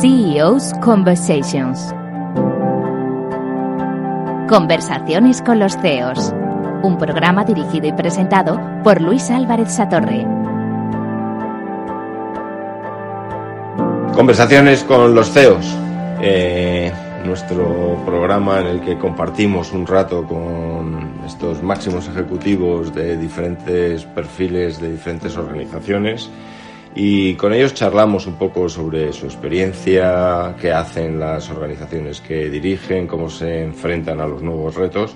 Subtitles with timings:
[0.00, 1.94] CEO's Conversations.
[4.46, 6.34] Conversaciones con los CEOs.
[6.82, 10.26] Un programa dirigido y presentado por Luis Álvarez Satorre.
[14.14, 15.66] Conversaciones con los CEOs.
[16.20, 16.92] Eh,
[17.24, 24.78] nuestro programa en el que compartimos un rato con estos máximos ejecutivos de diferentes perfiles,
[24.78, 26.28] de diferentes organizaciones
[26.98, 33.06] y con ellos charlamos un poco sobre su experiencia, qué hacen las organizaciones que dirigen,
[33.06, 35.14] cómo se enfrentan a los nuevos retos.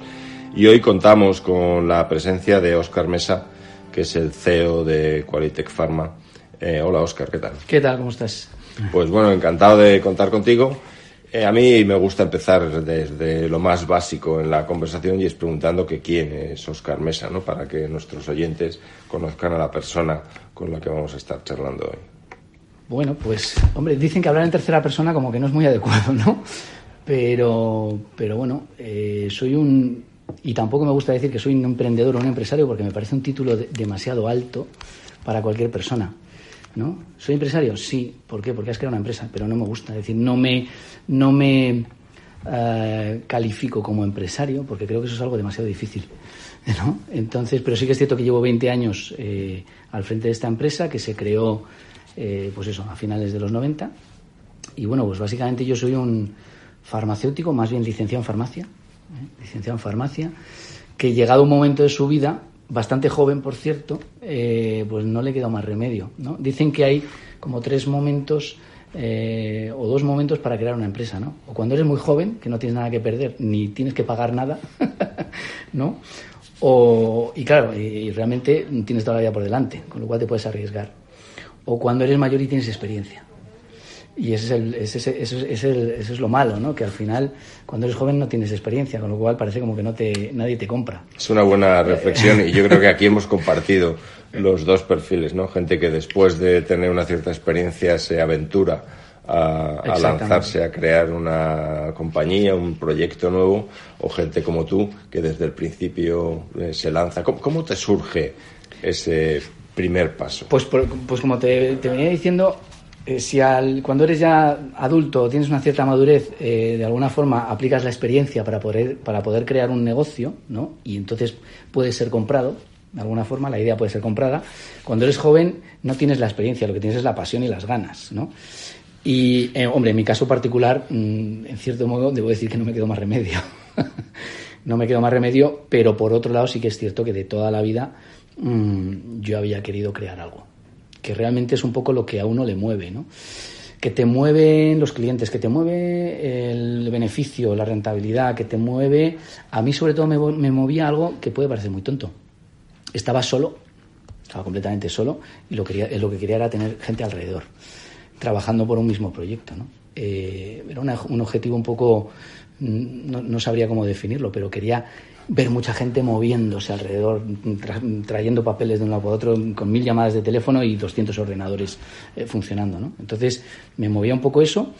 [0.54, 3.46] Y hoy contamos con la presencia de Óscar Mesa,
[3.90, 6.10] que es el CEO de Qualitech Pharma.
[6.60, 7.52] Eh, hola Óscar, ¿qué tal?
[7.66, 7.96] ¿Qué tal?
[7.96, 8.50] ¿Cómo estás?
[8.92, 10.76] Pues bueno, encantado de contar contigo.
[11.32, 15.34] Eh, a mí me gusta empezar desde lo más básico en la conversación y es
[15.34, 17.40] preguntando que quién es Oscar Mesa, ¿no?
[17.40, 20.20] Para que nuestros oyentes conozcan a la persona
[20.60, 21.98] con la que vamos a estar charlando hoy.
[22.86, 26.12] Bueno, pues, hombre, dicen que hablar en tercera persona como que no es muy adecuado,
[26.12, 26.42] ¿no?
[27.02, 30.04] Pero, pero bueno, eh, soy un...
[30.42, 33.14] Y tampoco me gusta decir que soy un emprendedor o un empresario porque me parece
[33.14, 34.66] un título demasiado alto
[35.24, 36.14] para cualquier persona.
[36.76, 36.98] ¿no?
[37.16, 37.74] ¿Soy empresario?
[37.74, 38.14] Sí.
[38.26, 38.52] ¿Por qué?
[38.52, 39.92] Porque has creado una empresa, pero no me gusta.
[39.92, 40.68] Es decir, no me,
[41.08, 41.86] no me
[42.46, 46.04] eh, califico como empresario porque creo que eso es algo demasiado difícil.
[46.78, 46.98] ¿no?
[47.12, 50.48] Entonces, pero sí que es cierto que llevo 20 años eh, al frente de esta
[50.48, 51.62] empresa que se creó,
[52.16, 53.90] eh, pues eso, a finales de los 90.
[54.76, 56.34] Y bueno, pues básicamente yo soy un
[56.82, 58.66] farmacéutico, más bien licenciado en farmacia,
[59.40, 60.32] licenciado en farmacia,
[60.96, 65.32] que llegado un momento de su vida bastante joven, por cierto, eh, pues no le
[65.32, 66.10] quedó más remedio.
[66.18, 66.36] ¿no?
[66.38, 67.04] Dicen que hay
[67.40, 68.56] como tres momentos
[68.94, 71.34] eh, o dos momentos para crear una empresa, ¿no?
[71.46, 74.34] O cuando eres muy joven, que no tienes nada que perder, ni tienes que pagar
[74.34, 74.58] nada,
[75.72, 75.98] ¿no?
[76.60, 80.26] O, y claro, y, realmente tienes toda la vida por delante, con lo cual te
[80.26, 80.90] puedes arriesgar.
[81.64, 83.24] O cuando eres mayor y tienes experiencia.
[84.16, 86.74] Y ese es, el, ese, eso, es el, eso es lo malo, ¿no?
[86.74, 87.32] Que al final,
[87.64, 90.56] cuando eres joven no tienes experiencia, con lo cual parece como que no te, nadie
[90.56, 91.04] te compra.
[91.16, 93.96] Es una buena reflexión y yo creo que aquí hemos compartido
[94.32, 95.48] los dos perfiles, ¿no?
[95.48, 98.84] Gente que después de tener una cierta experiencia se aventura
[99.30, 103.68] a, a, lanzarse a crear una compañía, un proyecto nuevo,
[104.00, 107.22] o gente como tú que desde el principio eh, se lanza.
[107.22, 108.34] ¿Cómo, ¿Cómo, te surge
[108.82, 109.40] ese
[109.74, 110.46] primer paso?
[110.48, 112.56] Pues, pues como te, te venía diciendo,
[113.06, 117.50] eh, si al, cuando eres ya adulto tienes una cierta madurez, eh, de alguna forma
[117.50, 120.74] aplicas la experiencia para poder, para poder crear un negocio, ¿no?
[120.84, 121.34] Y entonces
[121.70, 122.56] puede ser comprado,
[122.92, 124.42] de alguna forma la idea puede ser comprada.
[124.84, 127.64] Cuando eres joven no tienes la experiencia, lo que tienes es la pasión y las
[127.64, 128.30] ganas, ¿no?
[129.04, 132.64] Y, eh, hombre, en mi caso particular, mm, en cierto modo, debo decir que no
[132.64, 133.38] me quedo más remedio.
[134.64, 137.24] no me quedo más remedio, pero por otro lado sí que es cierto que de
[137.24, 137.94] toda la vida
[138.36, 140.50] mmm, yo había querido crear algo
[141.00, 143.06] que realmente es un poco lo que a uno le mueve, ¿no?
[143.80, 149.16] Que te mueven los clientes, que te mueve el beneficio, la rentabilidad, que te mueve.
[149.50, 152.10] A mí, sobre todo, me, me movía algo que puede parecer muy tonto.
[152.92, 153.58] Estaba solo,
[154.22, 157.44] estaba completamente solo, y lo, quería, lo que quería era tener gente alrededor,
[158.20, 159.66] trabajando por un mismo proyecto, ¿no?
[159.96, 162.10] Eh, era un objetivo un poco.
[162.60, 164.84] No, no sabría cómo definirlo, pero quería
[165.28, 167.22] ver mucha gente moviéndose alrededor,
[167.60, 171.18] tra trayendo papeles de un lado para otro, con mil llamadas de teléfono y 200
[171.18, 171.78] ordenadores
[172.16, 172.78] eh, funcionando.
[172.78, 172.92] ¿no?
[172.98, 173.42] Entonces
[173.78, 174.74] me movía un poco eso.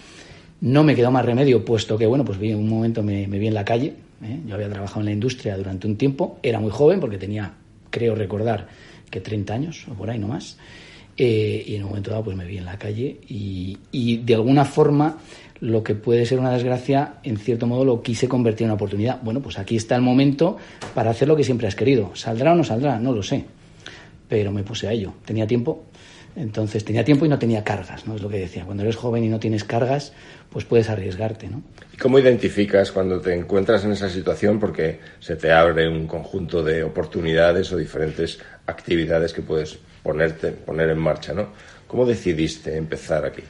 [0.61, 3.47] No me quedó más remedio, puesto que, bueno, pues vi un momento me, me vi
[3.47, 3.95] en la calle.
[4.23, 4.41] ¿eh?
[4.47, 6.39] Yo había trabajado en la industria durante un tiempo.
[6.43, 7.55] Era muy joven porque tenía,
[7.89, 8.69] creo recordar,
[9.11, 10.59] que 30 años o por ahí no más.
[11.23, 14.35] Eh, y en un momento dado, pues me vi en la calle y, y de
[14.37, 15.19] alguna forma
[15.61, 19.21] lo que puede ser una desgracia, en cierto modo lo quise convertir en una oportunidad.
[19.21, 20.57] Bueno, pues aquí está el momento
[20.95, 22.13] para hacer lo que siempre has querido.
[22.15, 22.99] ¿Saldrá o no saldrá?
[22.99, 23.45] No lo sé.
[24.31, 25.13] Pero me puse a ello.
[25.27, 25.85] Tenía tiempo.
[26.37, 28.17] Entonces tenía tiempo y no tenía cargas, ¿no?
[28.17, 28.65] Es lo que decía.
[28.65, 30.15] Cuando eres joven y no tienes cargas,
[30.49, 31.63] pues puedes arriesgarte, ¿no?
[31.93, 34.59] ¿Y cómo identificas cuando te encuentras en esa situación?
[34.59, 40.91] Porque se te abre un conjunto de oportunidades o diferentes actividades que puedes ponerte, poner
[40.91, 41.49] en marcha, ¿no?
[41.87, 43.43] ¿Cómo decidiste empezar aquí?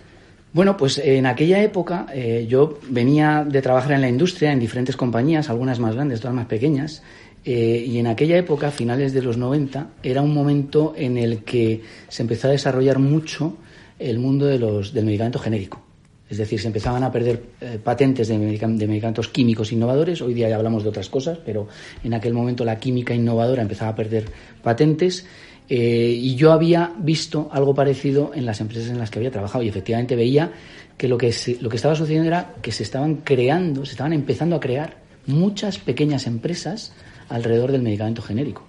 [0.52, 4.96] Bueno, pues en aquella época eh, yo venía de trabajar en la industria, en diferentes
[4.96, 7.02] compañías, algunas más grandes, otras más pequeñas,
[7.44, 11.82] eh, y en aquella época, finales de los 90, era un momento en el que
[12.08, 13.56] se empezó a desarrollar mucho
[13.98, 15.80] el mundo de los, del medicamento genérico.
[16.28, 20.22] Es decir, se empezaban a perder eh, patentes de, de, medicamentos químicos innovadores.
[20.22, 21.66] Hoy día ya hablamos de otras cosas, pero
[22.04, 24.26] en aquel momento la química innovadora empezaba a perder
[24.62, 25.26] patentes
[25.72, 29.62] eh, y yo había visto algo parecido en las empresas en las que había trabajado
[29.62, 30.50] y efectivamente veía
[30.98, 34.12] que lo que, se, lo que estaba sucediendo era que se estaban creando, se estaban
[34.12, 34.96] empezando a crear
[35.26, 36.92] muchas pequeñas empresas
[37.28, 38.66] alrededor del medicamento genérico.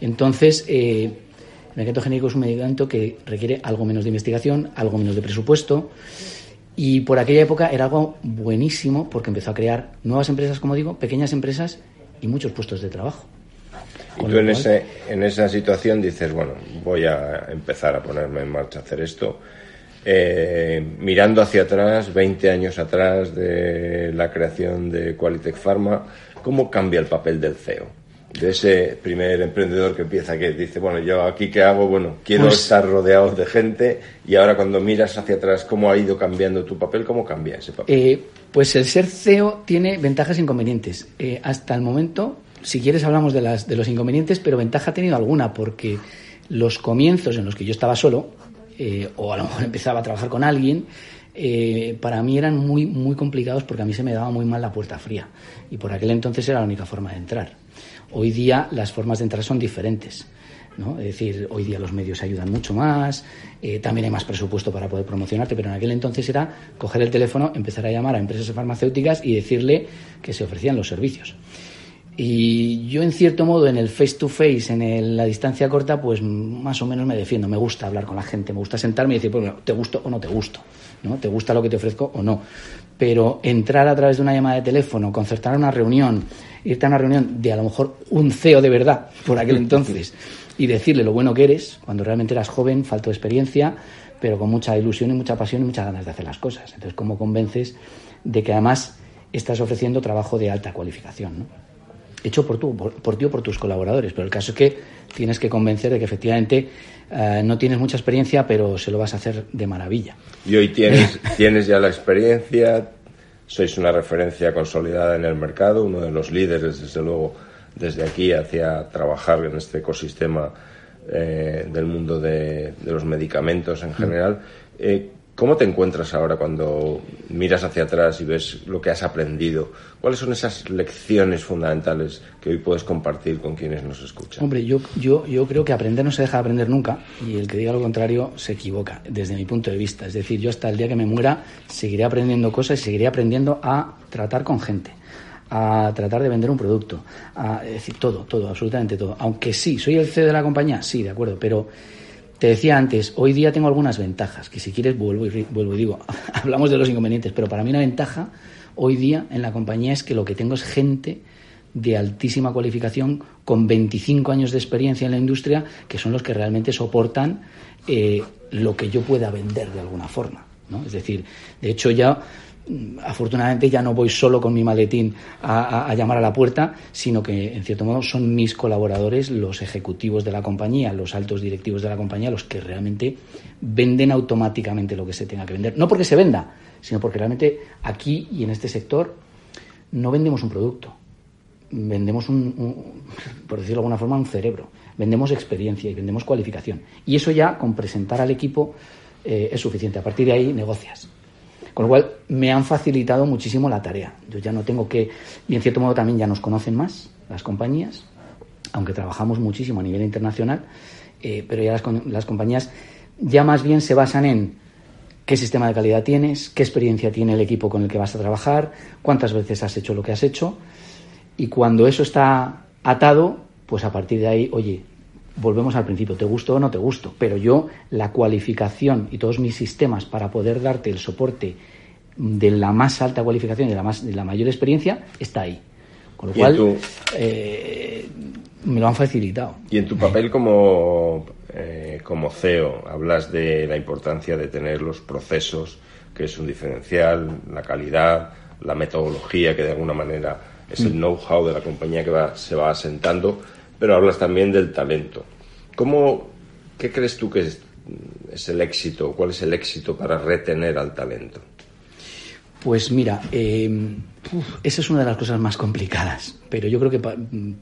[0.00, 4.98] Entonces, eh, el medicamento genérico es un medicamento que requiere algo menos de investigación, algo
[4.98, 5.90] menos de presupuesto
[6.76, 10.96] Y por aquella época era algo buenísimo porque empezó a crear nuevas empresas, como digo,
[10.96, 11.80] pequeñas empresas
[12.20, 13.26] y muchos puestos de trabajo.
[14.18, 16.54] Y tú en, ese, en esa situación dices, bueno,
[16.84, 19.38] voy a empezar a ponerme en marcha a hacer esto.
[20.04, 26.06] Eh, mirando hacia atrás, 20 años atrás de la creación de Qualitech Pharma,
[26.42, 28.00] ¿cómo cambia el papel del CEO?
[28.38, 32.44] de ese primer emprendedor que empieza que dice, bueno, yo aquí qué hago, bueno, quiero
[32.44, 36.64] pues estar rodeado de gente y ahora cuando miras hacia atrás cómo ha ido cambiando
[36.64, 37.94] tu papel, ¿cómo cambia ese papel?
[37.94, 38.20] Eh,
[38.52, 41.08] pues el ser CEO tiene ventajas e inconvenientes.
[41.18, 44.94] Eh, hasta el momento, si quieres hablamos de, las, de los inconvenientes, pero ventaja ha
[44.94, 45.98] tenido alguna porque
[46.48, 48.30] los comienzos en los que yo estaba solo,
[48.78, 50.86] eh, o a lo mejor empezaba a trabajar con alguien,
[52.00, 54.72] para mí eran muy, muy complicados porque a mí se me daba muy mal la
[54.72, 55.28] puerta fría
[55.70, 57.56] y por aquel entonces era la única forma de entrar.
[58.12, 60.26] Hoy día las formas de entrar son diferentes.
[60.76, 60.98] ¿no?
[60.98, 63.24] Es decir, hoy día los medios ayudan mucho más,
[63.60, 67.10] eh, también hay más presupuesto para poder promocionarte, pero en aquel entonces era coger el
[67.10, 69.86] teléfono, empezar a llamar a empresas farmacéuticas y decirle
[70.22, 71.34] que se ofrecían los servicios.
[72.22, 76.20] Y yo, en cierto modo, en el face to face, en la distancia corta, pues
[76.20, 77.48] más o menos me defiendo.
[77.48, 80.10] Me gusta hablar con la gente, me gusta sentarme y decir, bueno, te gusto o
[80.10, 80.60] no te gusto,
[81.02, 81.16] ¿no?
[81.16, 82.42] Te gusta lo que te ofrezco o no.
[82.98, 86.24] Pero entrar a través de una llamada de teléfono, concertar una reunión,
[86.62, 90.12] irte a una reunión de a lo mejor un CEO de verdad por aquel entonces
[90.58, 93.76] y decirle lo bueno que eres, cuando realmente eras joven, falto de experiencia,
[94.20, 96.66] pero con mucha ilusión y mucha pasión y muchas ganas de hacer las cosas.
[96.74, 97.76] Entonces, ¿cómo convences
[98.24, 98.98] de que además
[99.32, 101.38] estás ofreciendo trabajo de alta cualificación?
[101.38, 101.69] ¿no?
[102.22, 104.78] Hecho por, tú, por, ti o por tus colaboradores, pero el caso es que
[105.14, 106.68] tienes que convencer de que efectivamente
[107.10, 110.16] eh, no tienes mucha experiencia, pero se lo vas a hacer de maravilla.
[110.44, 112.90] Y hoy tienes, tienes ya la experiencia,
[113.46, 117.34] sois una referencia consolidada en el mercado, uno de los líderes, desde luego,
[117.74, 120.52] desde aquí hacia trabajar en este ecosistema
[121.12, 124.40] eh, del mundo de, los medicamentos en general.
[124.78, 125.10] Eh,
[125.40, 127.00] ¿Cómo te encuentras ahora cuando
[127.30, 129.72] miras hacia atrás y ves lo que has aprendido?
[129.98, 134.44] ¿Cuáles son esas lecciones fundamentales que hoy puedes compartir con quienes nos escuchan?
[134.44, 137.48] Hombre, yo, yo, yo creo que aprender no se deja de aprender nunca y el
[137.48, 140.04] que diga lo contrario se equivoca, desde mi punto de vista.
[140.04, 143.60] Es decir, yo hasta el día que me muera seguiré aprendiendo cosas y seguiré aprendiendo
[143.62, 144.92] a tratar con gente
[145.48, 147.02] a tratar de vender un producto,
[147.34, 149.16] a decir todo, todo, absolutamente todo.
[149.18, 151.66] Aunque sí, soy el CEO de la compañía, sí, de acuerdo, pero
[152.40, 155.76] te decía antes, hoy día tengo algunas ventajas, que si quieres vuelvo y, vuelvo y
[155.76, 155.98] digo,
[156.32, 158.30] hablamos de los inconvenientes, pero para mí una ventaja
[158.76, 161.20] hoy día en la compañía es que lo que tengo es gente
[161.74, 166.32] de altísima cualificación con 25 años de experiencia en la industria que son los que
[166.32, 167.42] realmente soportan
[167.86, 168.22] eh,
[168.52, 170.46] lo que yo pueda vender de alguna forma.
[170.70, 170.82] ¿no?
[170.84, 171.24] Es decir,
[171.60, 172.22] de hecho ya
[173.02, 177.54] afortunadamente ya no voy solo con mi maletín a, llamar a la puerta, sino que
[177.54, 181.88] en cierto modo son mis colaboradores, los ejecutivos de la compañía, los altos directivos de
[181.88, 183.16] la compañía, los que realmente
[183.60, 185.76] venden automáticamente lo que se tenga que vender.
[185.76, 189.14] No porque se venda, sino porque realmente aquí y en este sector
[189.92, 190.94] no vendemos un producto,
[191.70, 193.02] vendemos un,
[193.46, 196.82] por decirlo de alguna forma, un cerebro, vendemos experiencia y vendemos cualificación.
[197.06, 198.74] Y eso ya con presentar al equipo
[199.24, 199.98] eh, es suficiente.
[199.98, 201.08] A partir de ahí negocias.
[201.80, 204.12] Con lo cual me han facilitado muchísimo la tarea.
[204.28, 205.08] Yo ya no tengo que,
[205.48, 208.04] y en cierto modo también ya nos conocen más las compañías,
[208.74, 210.66] aunque trabajamos muchísimo a nivel internacional,
[211.22, 212.70] eh, pero ya las, las compañías
[213.18, 214.56] ya más bien se basan en
[215.24, 218.18] qué sistema de calidad tienes, qué experiencia tiene el equipo con el que vas a
[218.18, 220.58] trabajar, cuántas veces has hecho lo que has hecho.
[221.38, 224.82] Y cuando eso está atado, pues a partir de ahí, oye,
[225.36, 229.38] volvemos al principio, te gusto o no te gusto, pero yo la cualificación y todos
[229.38, 231.56] mis sistemas para poder darte el soporte
[232.16, 235.60] de la más alta cualificación y de la, más, de la mayor experiencia está ahí.
[236.16, 236.76] Con lo cual,
[237.16, 238.06] eh,
[238.64, 239.56] me lo han facilitado.
[239.70, 245.00] Y en tu papel como, eh, como CEO, hablas de la importancia de tener los
[245.00, 245.78] procesos,
[246.14, 250.38] que es un diferencial, la calidad, la metodología, que de alguna manera
[250.70, 250.98] es el mm.
[250.98, 253.40] know-how de la compañía que va, se va asentando
[253.80, 255.24] pero hablas también del talento.
[255.74, 256.28] ¿Cómo,
[256.78, 259.12] ¿Qué crees tú que es, el éxito?
[259.12, 261.40] ¿Cuál es el éxito para retener al talento?
[262.62, 263.96] Pues mira, em,
[264.62, 267.00] esa es una de las cosas más complicadas, pero yo creo que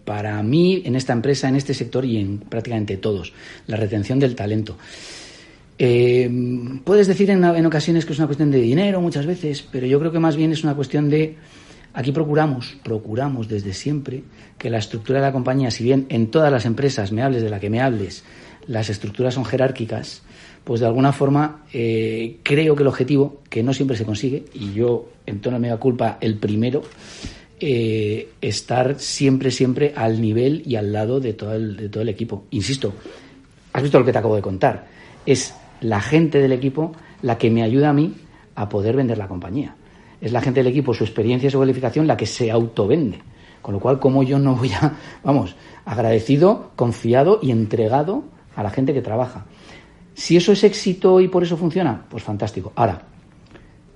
[0.05, 3.33] para mí, en esta empresa, en este sector y en prácticamente todos,
[3.69, 4.77] la retención del talento.
[5.79, 10.01] Em, puedes decir en, ocasiones que es una cuestión de dinero muchas veces, pero yo
[10.01, 11.37] creo que más bien es una cuestión de
[11.95, 14.23] Aquí procuramos, procuramos desde siempre
[14.57, 17.51] que la estructura de la compañía, si bien en todas las empresas, me hables de
[17.51, 18.25] la que me hables,
[18.67, 20.23] las estructuras son jerárquicas,
[20.65, 24.75] pues de alguna forma eh, creo que el objetivo, que no siempre se consigue, y
[24.75, 26.83] yo en tono de mega culpa el primero,
[27.61, 32.09] eh, estar siempre, siempre al nivel y al lado de todo, el, de todo el
[32.09, 32.45] equipo.
[32.51, 32.93] Insisto,
[33.73, 34.87] has visto lo que te acabo de contar.
[35.27, 36.93] Es la gente del equipo
[37.23, 38.15] la que me ayuda a mí
[38.55, 39.75] a poder vender la compañía.
[40.21, 43.19] Es la gente del equipo, su experiencia y su cualificación la que se autovende.
[43.63, 44.95] Con lo cual, como yo no voy a,
[45.25, 49.47] vamos, agradecido, confiado y entregado a la gente que trabaja.
[50.15, 52.73] Si eso es éxito y por eso funciona, pues fantástico.
[52.75, 53.03] Ahora,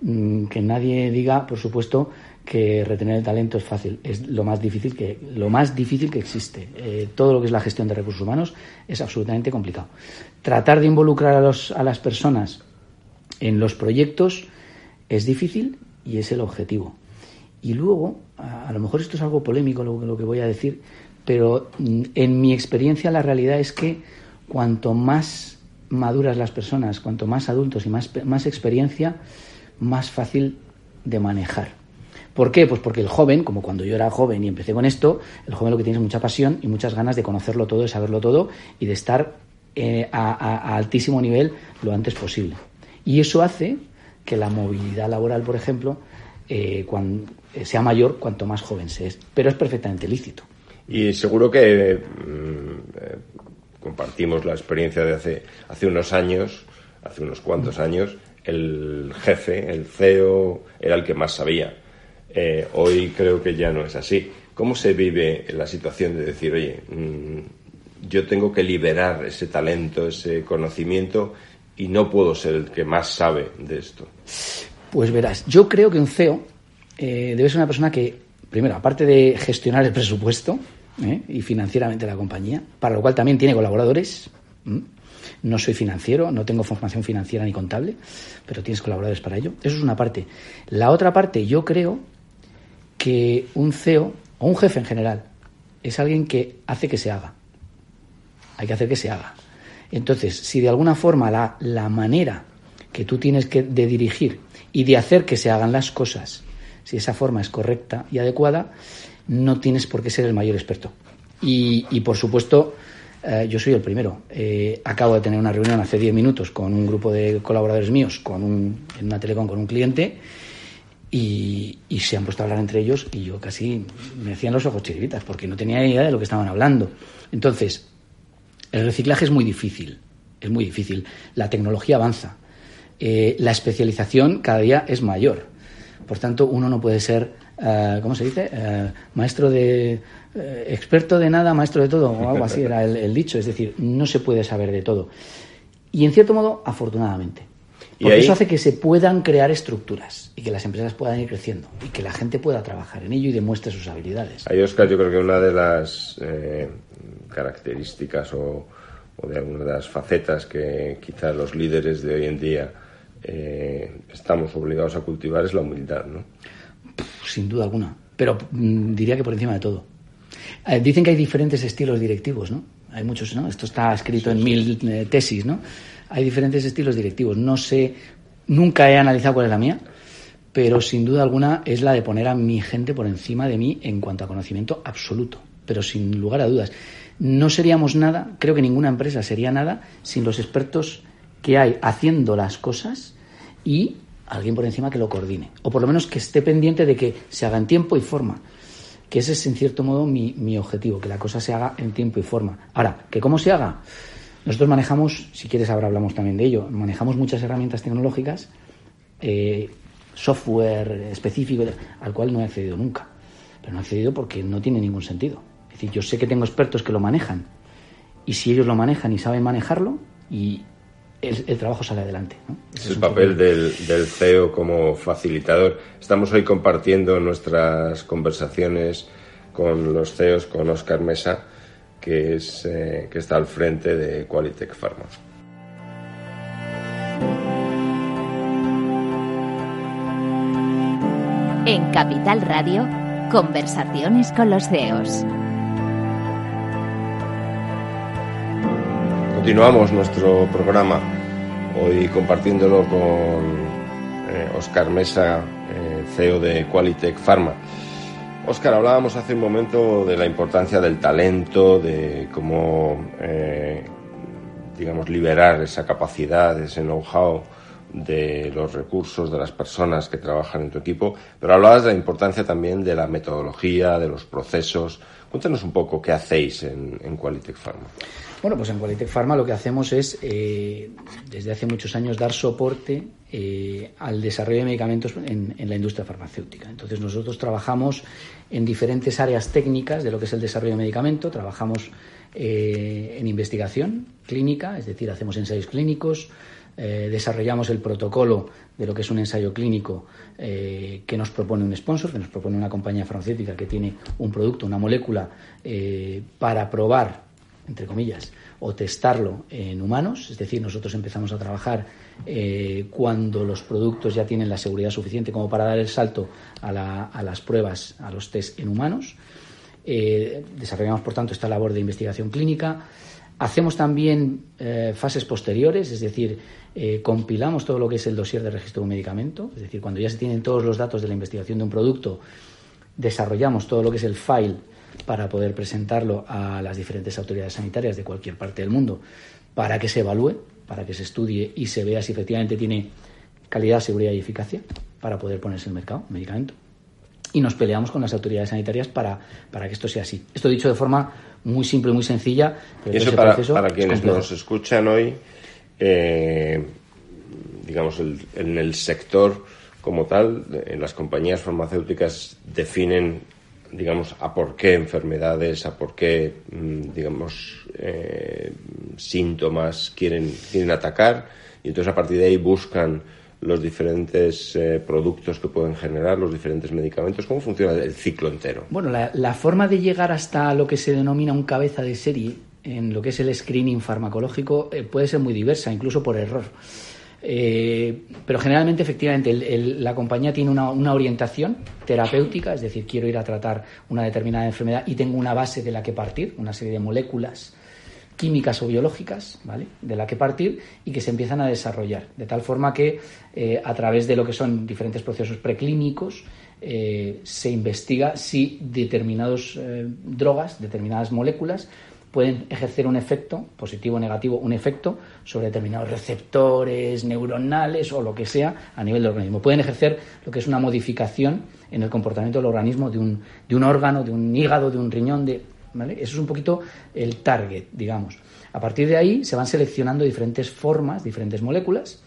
[0.02, 2.11] mm, que nadie diga, por supuesto,
[2.45, 6.19] que retener el talento es fácil, es lo más difícil que, lo más difícil que
[6.19, 6.69] existe.
[6.76, 8.55] Eh, todo lo que es la gestión de recursos humanos
[8.88, 9.88] es absolutamente complicado.
[10.43, 12.62] Tratar de involucrar a, los, a las personas
[13.41, 14.47] en los proyectos
[15.09, 16.94] es difícil y es el objetivo.
[17.61, 20.82] Y luego, a, lo mejor esto es algo polémico lo, lo que voy a decir,
[21.25, 24.02] pero mm, en mi experiencia la realidad es que
[24.49, 29.16] cuanto más maduras las personas, cuanto más adultos y más, más experiencia,
[29.78, 30.59] más fácil
[31.04, 31.82] de manejar
[32.35, 32.66] ¿Por qué?
[32.66, 35.73] Pues porque el joven, como cuando yo era joven y empecé con esto, el joven
[35.73, 38.49] lo que tiene es mucha pasión y muchas ganas de conocerlo todo, de saberlo todo
[38.80, 39.35] y de estar
[39.76, 42.56] eh, a, altísimo nivel lo antes posible.
[43.04, 43.76] Y eso hace
[44.25, 45.99] que la movilidad laboral, por ejemplo,
[46.49, 46.87] eh,
[47.55, 49.19] eh, sea mayor cuanto más joven se es.
[49.35, 50.45] Pero es perfectamente lícito.
[50.88, 56.64] Y seguro que mm, compartimos la experiencia de hace, hace unos años,
[57.02, 61.76] hace unos cuantos años, el jefe, el CEO, era el que más sabía
[62.35, 64.31] eh, hoy creo que ya no es así.
[64.55, 67.38] ¿Cómo se vive la situación de decir, oye, mm,
[68.09, 71.35] yo tengo que liberar ese talento, ese conocimiento
[71.76, 74.09] y no puedo ser el que más sabe de esto?
[74.91, 76.43] Pues verás, yo creo que un CEO
[76.99, 78.19] eh, debe ser una persona que,
[78.50, 80.59] primero, aparte de gestionar el presupuesto
[81.02, 81.23] ¿eh?
[81.29, 84.29] y financieramente la compañía, para lo cual también tiene colaboradores.
[85.43, 87.97] No soy financiero, no tengo formación financiera ni contable,
[88.47, 89.55] pero tienes colaboradores para ello.
[89.62, 90.26] Eso es una parte.
[90.69, 91.99] La otra parte, yo creo
[92.99, 95.25] que un CEO o un jefe en general
[95.83, 97.35] es alguien que hace que se haga.
[98.57, 99.35] Hay que hacer que se haga.
[99.93, 102.45] Entonces, si de alguna forma la, la manera
[102.91, 104.41] que tú tienes que, de dirigir
[104.73, 106.43] y de hacer que se hagan las cosas,
[106.83, 108.73] si esa forma es correcta y adecuada,
[109.29, 110.91] no tienes por qué ser el mayor experto.
[111.41, 112.77] Y, por supuesto,
[113.23, 114.23] eh, yo soy el primero.
[114.31, 118.21] Eh, acabo de tener una reunión hace 10 minutos con un grupo de colaboradores míos
[118.21, 120.19] con un, en una telecom con un cliente
[121.11, 123.85] y, se han puesto a hablar entre ellos y yo casi
[124.23, 126.91] me hacían los ojos chiribitas porque no tenía idea de lo que estaban hablando.
[127.31, 127.87] Entonces,
[128.73, 130.00] el reciclaje es muy difícil,
[130.41, 131.05] es muy difícil.
[131.35, 132.37] La tecnología avanza,
[132.99, 135.47] eh, la especialización cada día es mayor.
[136.07, 138.50] Por tanto, uno no puede ser, uh, ¿cómo se dice?
[138.52, 140.00] Uh, maestro de,
[140.67, 143.38] experto de nada, maestro de todo, o algo así era el dicho.
[143.38, 145.09] Es decir, no se puede saber de todo.
[145.93, 147.51] Y en cierto modo, afortunadamente.
[148.02, 151.68] Porque eso hace que se puedan crear estructuras y que las empresas puedan ir creciendo
[151.85, 154.44] y que la gente pueda trabajar en ello y demuestre sus habilidades.
[154.49, 156.68] Ahí, Oscar, yo creo que una de las eh,
[157.32, 158.66] características o,
[159.23, 162.73] de algunas de las facetas que quizás los líderes de hoy en día
[163.23, 166.25] eh, estamos obligados a cultivar es la humildad, ¿no?
[167.25, 169.85] Sin duda alguna, pero mm, diría que por encima de todo.
[170.66, 172.64] Eh, dicen que hay diferentes estilos directivos, ¿no?
[172.90, 173.47] Hay muchos, ¿no?
[173.49, 175.61] Esto está escrito en mil tesis, ¿no?
[176.12, 177.37] Hay diferentes estilos directivos.
[177.37, 177.95] No sé,
[178.47, 179.81] nunca he analizado cuál es la mía,
[180.52, 183.78] pero sin duda alguna es la de poner a mi gente por encima de mí
[183.83, 186.73] en cuanto a conocimiento absoluto, pero sin lugar a dudas.
[187.19, 191.02] No seríamos nada, creo que ninguna empresa sería nada sin los expertos
[191.40, 193.14] que hay haciendo las cosas
[193.64, 196.97] y alguien por encima que lo coordine, o por lo menos que esté pendiente de
[196.97, 198.40] que se haga en tiempo y forma,
[199.09, 201.92] que ese es en cierto modo mi, mi objetivo, que la cosa se haga en
[201.92, 202.59] tiempo y forma.
[202.73, 203.81] Ahora, ¿que cómo se haga?
[204.45, 208.49] Nosotros manejamos, si quieres ahora hablamos también de ello, manejamos muchas herramientas tecnológicas,
[209.21, 209.71] eh,
[210.15, 211.65] software específico
[212.01, 213.09] al cual no he accedido nunca.
[213.61, 215.43] Pero no he accedido porque no tiene ningún sentido.
[215.69, 217.47] Es decir, yo sé que tengo expertos que lo manejan
[218.27, 219.99] y si ellos lo manejan y saben manejarlo,
[220.31, 220.63] y
[221.21, 222.37] el, trabajo sale adelante.
[222.75, 225.79] Es el papel del, del, CEO como facilitador.
[226.01, 229.09] Estamos hoy compartiendo nuestras conversaciones
[229.53, 231.45] con los CEOs, con Oscar Mesa
[232.02, 235.04] que, es, eh, que está al frente de Qualitech Pharma.
[241.64, 242.88] En Capital Radio,
[243.30, 245.25] conversaciones con los CEOs.
[249.37, 251.00] Continuamos nuestro programa,
[251.80, 253.62] hoy compartiéndolo con
[254.59, 257.54] Oscar eh, Mesa, eh, CEO de Qualitech Pharma.
[258.45, 263.85] Oscar, hablábamos hace un momento de la importancia del talento, de cómo, eh,
[264.77, 267.43] digamos, liberar esa capacidad, ese know-how
[267.93, 271.99] de los recursos de las personas que trabajan en tu equipo, pero hablabas de la
[271.99, 275.01] importancia también de la metodología, de los procesos.
[275.31, 277.87] Cuéntanos un poco qué hacéis en, en Qualitech Pharma.
[278.43, 280.91] Bueno, pues en Qualitech Pharma lo que hacemos es, eh,
[281.31, 286.69] desde hace muchos años, dar soporte eh, al desarrollo de medicamentos en, la industria farmacéutica.
[286.69, 288.03] Entonces nosotros trabajamos
[288.51, 291.93] en diferentes áreas técnicas de lo que es el desarrollo de medicamento, trabajamos
[292.35, 296.29] eh, en investigación clínica, es decir, hacemos ensayos clínicos,
[296.75, 300.07] desarrollamos el protocolo de lo que es un ensayo clínico
[300.39, 304.65] que nos propone un sponsor, que nos propone una compañía farmacéutica que tiene un producto,
[304.65, 305.29] una molécula,
[306.39, 307.32] para probar,
[307.69, 311.87] entre comillas, o testarlo en humanos, es decir, nosotros empezamos a trabajar
[312.26, 316.28] eh, cuando los productos ya tienen la seguridad suficiente como para dar el salto
[316.61, 319.14] a, las pruebas, a los test en humanos.
[319.85, 322.85] Eh, desarrollamos, por tanto, esta labor de investigación clínica.
[323.38, 326.38] Hacemos también eh, fases posteriores, es decir,
[327.02, 330.00] compilamos todo lo que es el dossier de registro de un medicamento, es decir, cuando
[330.00, 332.21] ya se tienen todos los datos de la investigación de un producto,
[332.97, 334.57] desarrollamos todo lo que es el file
[335.07, 339.01] para poder presentarlo a las diferentes autoridades sanitarias de cualquier parte del mundo
[339.55, 342.89] para que se evalúe, para que se estudie y se vea si efectivamente tiene
[343.49, 344.61] calidad, seguridad y eficacia
[345.01, 346.55] para poder ponerse en el mercado un medicamento.
[347.35, 349.19] Y nos peleamos con las autoridades sanitarias para,
[349.51, 350.25] para que esto sea así.
[350.35, 351.13] Esto dicho de forma
[351.45, 352.57] muy simple y muy sencilla.
[352.85, 355.15] Pero eso para, para quienes nos escuchan hoy,
[355.79, 356.63] eh,
[357.67, 359.45] digamos, en el sector
[359.81, 363.21] como tal, en las compañías farmacéuticas definen
[363.73, 368.52] digamos, a por qué enfermedades, a por qué, mm, digamos, eh,
[368.97, 371.26] síntomas quieren, quieren atacar
[371.64, 373.02] y entonces a partir de ahí buscan
[373.41, 377.26] los diferentes eh, productos que pueden generar, los diferentes medicamentos.
[377.26, 378.67] ¿Cómo funciona el ciclo entero?
[378.71, 382.37] Bueno, la, la forma de llegar hasta lo que se denomina un cabeza de serie
[382.64, 386.45] en lo que es el screening farmacológico eh, puede ser muy diversa, incluso por error.
[387.23, 393.23] Eh, pero generalmente, efectivamente, la compañía tiene una, orientación terapéutica, es decir, quiero ir a
[393.23, 396.80] tratar una determinada enfermedad y tengo una base de la que partir, una serie de
[396.80, 397.54] moléculas
[398.17, 399.67] químicas o biológicas, ¿vale?
[399.80, 403.00] De la que partir y que se empiezan a desarrollar, de tal forma que
[403.35, 406.25] eh, a través de lo que son diferentes procesos preclínicos
[406.61, 409.58] eh, se investiga si determinadas
[410.04, 411.69] drogas, determinadas moléculas
[412.13, 418.15] pueden ejercer un efecto, positivo o negativo, un efecto sobre determinados receptores neuronales o lo
[418.15, 419.41] que sea a nivel del organismo.
[419.41, 423.57] Pueden ejercer lo que es una modificación en el comportamiento del organismo de un, de
[423.57, 425.43] un órgano, de un hígado, de un riñón, de.
[425.75, 426.61] Eso es un poquito
[426.95, 428.19] el target, digamos.
[428.53, 432.03] A partir de ahí se van seleccionando diferentes formas, diferentes moléculas,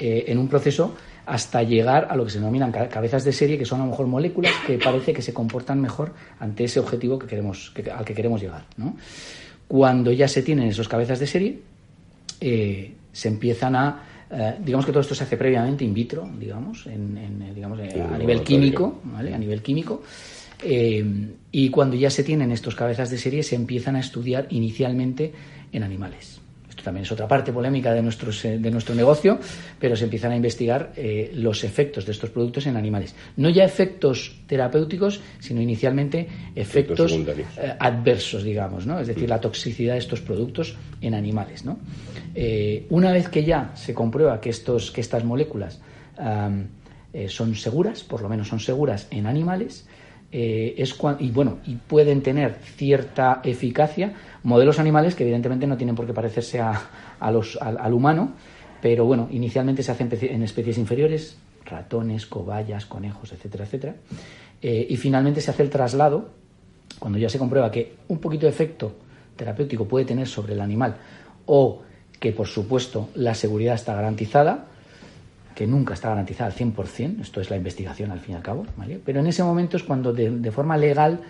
[0.00, 3.64] eh, en un proceso hasta llegar a lo que se denominan cabezas de serie, que
[3.64, 7.26] son a lo mejor moléculas que parece que se comportan mejor ante ese objetivo que
[7.26, 8.64] queremos, al que queremos llegar.
[9.66, 11.58] Cuando ya se tienen esos cabezas de serie,
[12.40, 16.86] eh, se empiezan a eh, digamos que todo esto se hace previamente in vitro, digamos,
[16.86, 19.34] en, eh, digamos a nivel químico, ¿vale?
[19.34, 20.02] A nivel químico.
[21.52, 25.32] y cuando ya se tienen estos cabezas de serie, se empiezan a estudiar inicialmente
[25.72, 26.40] en animales
[26.86, 29.40] también es otra parte polémica de, nuestros, eh, de nuestro negocio,
[29.80, 33.12] pero se empiezan a investigar eh, los efectos de estos productos en animales.
[33.36, 39.00] No ya efectos terapéuticos, sino inicialmente efectos, eh, adversos, digamos, ¿no?
[39.00, 41.64] es decir, la toxicidad de estos productos en animales.
[41.64, 41.78] ¿no?
[42.90, 45.80] una vez que ya se comprueba que, estos, que estas moléculas
[47.28, 49.86] son seguras, por lo menos son seguras en animales,
[50.32, 56.06] es y bueno y pueden tener cierta eficacia modelos animales que evidentemente no tienen por
[56.06, 58.32] qué parecerse a, los, al, humano,
[58.80, 63.96] pero bueno, inicialmente se hacen en especies inferiores, ratones, cobayas, conejos, etcétera, etcétera,
[64.62, 66.30] eh, y finalmente se hace el traslado,
[66.98, 68.94] cuando ya se comprueba que un poquito de efecto
[69.36, 70.96] terapéutico puede tener sobre el animal
[71.46, 71.82] o
[72.18, 74.68] que por supuesto la seguridad está garantizada,
[75.56, 78.66] que nunca está garantizada al 100%, esto es la investigación al fin y al cabo,
[79.02, 81.20] pero en ese momento es cuando de, forma legal,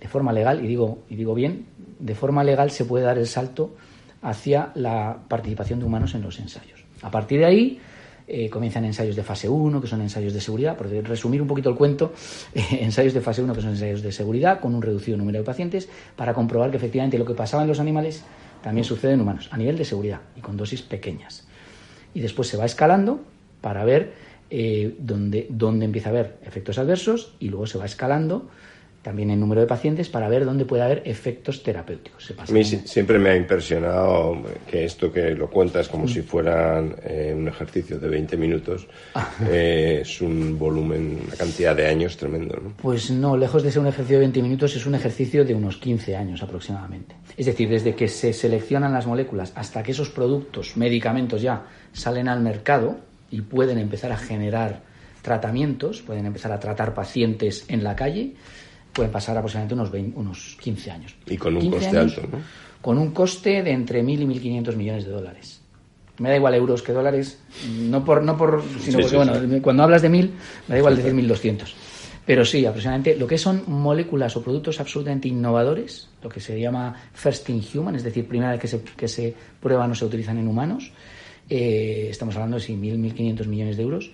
[0.00, 1.66] de forma legal, y digo, y digo bien,
[1.98, 3.76] de forma legal se puede dar el salto
[4.22, 6.82] hacia la participación de humanos en los ensayos.
[7.02, 7.80] A partir de ahí
[8.26, 10.74] eh, comienzan ensayos de fase 1, que son ensayos de seguridad.
[10.74, 12.14] Por resumir un poquito el cuento,
[12.70, 15.90] ensayos de fase 1, que son ensayos de seguridad, con un reducido número de pacientes,
[16.16, 18.24] para comprobar que efectivamente lo que pasaba en los animales
[18.62, 21.46] también sucede en humanos, a nivel de seguridad y con dosis pequeñas.
[22.14, 23.20] Y después se va escalando
[23.60, 24.12] para ver
[24.50, 28.48] eh, dónde, dónde empieza a haber efectos adversos y luego se va escalando
[29.02, 32.34] también el número de pacientes para ver dónde puede haber efectos terapéuticos.
[32.36, 36.08] a mí siempre me ha impresionado que esto que lo cuentas como mm.
[36.08, 39.30] si fueran eh, un ejercicio de 20 minutos ah.
[39.48, 42.58] eh, es un volumen, una cantidad de años tremendo.
[42.62, 42.74] ¿no?
[42.76, 45.76] Pues no, lejos de ser un ejercicio de 20 minutos es un ejercicio de unos
[45.76, 47.14] 15 años aproximadamente.
[47.36, 52.28] Es decir, desde que se seleccionan las moléculas hasta que esos productos, medicamentos ya salen
[52.28, 54.82] al mercado y pueden empezar a generar
[55.22, 58.34] tratamientos, pueden empezar a tratar pacientes en la calle,
[58.92, 61.14] pueden pasar aproximadamente unos, unos 15 años.
[61.26, 62.38] Y con un coste alto, ¿no?
[62.80, 65.60] Con un coste de entre 1.000 y 1.500 millones de dólares.
[66.18, 67.40] me da igual euros que dólares,
[67.80, 70.32] no por, no por sino porque, bueno, cuando hablas de mil,
[70.68, 71.74] me da igual decir mil doscientos.
[72.24, 76.94] Pero sí, aproximadamente lo que son moléculas o productos absolutamente innovadores, lo que se llama
[77.14, 80.38] first in human, es decir, primera vez que se, que se prueban o se utilizan
[80.38, 80.92] en humanos,
[81.48, 84.10] eh, estamos hablando de sí, 1.000, 1.500 millones de euros,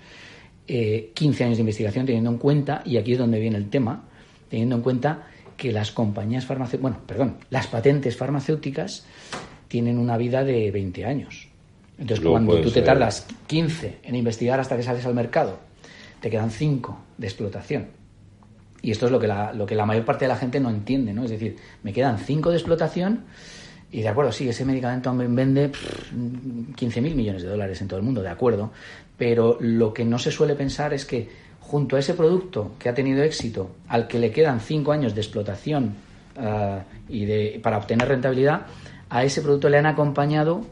[0.67, 4.05] 15 eh, años de investigación teniendo en cuenta, y aquí es donde viene el tema,
[4.49, 9.07] teniendo en cuenta que las compañías farmacéuticas, bueno, perdón, las patentes farmacéuticas
[9.69, 11.49] tienen una vida de 20 años.
[11.99, 15.59] Entonces, cuando tú te tardas 15 en investigar hasta que sales al mercado,
[16.21, 17.87] te quedan 5 de explotación.
[18.83, 20.71] Y esto es lo que, la, lo que la mayor parte de la gente no
[20.71, 21.25] entiende, ¿no?
[21.25, 23.25] Es decir, me quedan 5 de explotación
[23.95, 28.23] y de acuerdo, sí, ese medicamento vende 15.000 millones de dólares en todo el mundo,
[28.23, 28.73] de acuerdo.
[29.17, 31.29] Pero lo que no se suele pensar es que
[31.61, 35.21] junto a ese producto que ha tenido éxito, al que le quedan 5 años de
[35.21, 35.95] explotación
[36.37, 38.63] ah, y de, para obtener rentabilidad,
[39.11, 40.63] a ese producto le han acompañado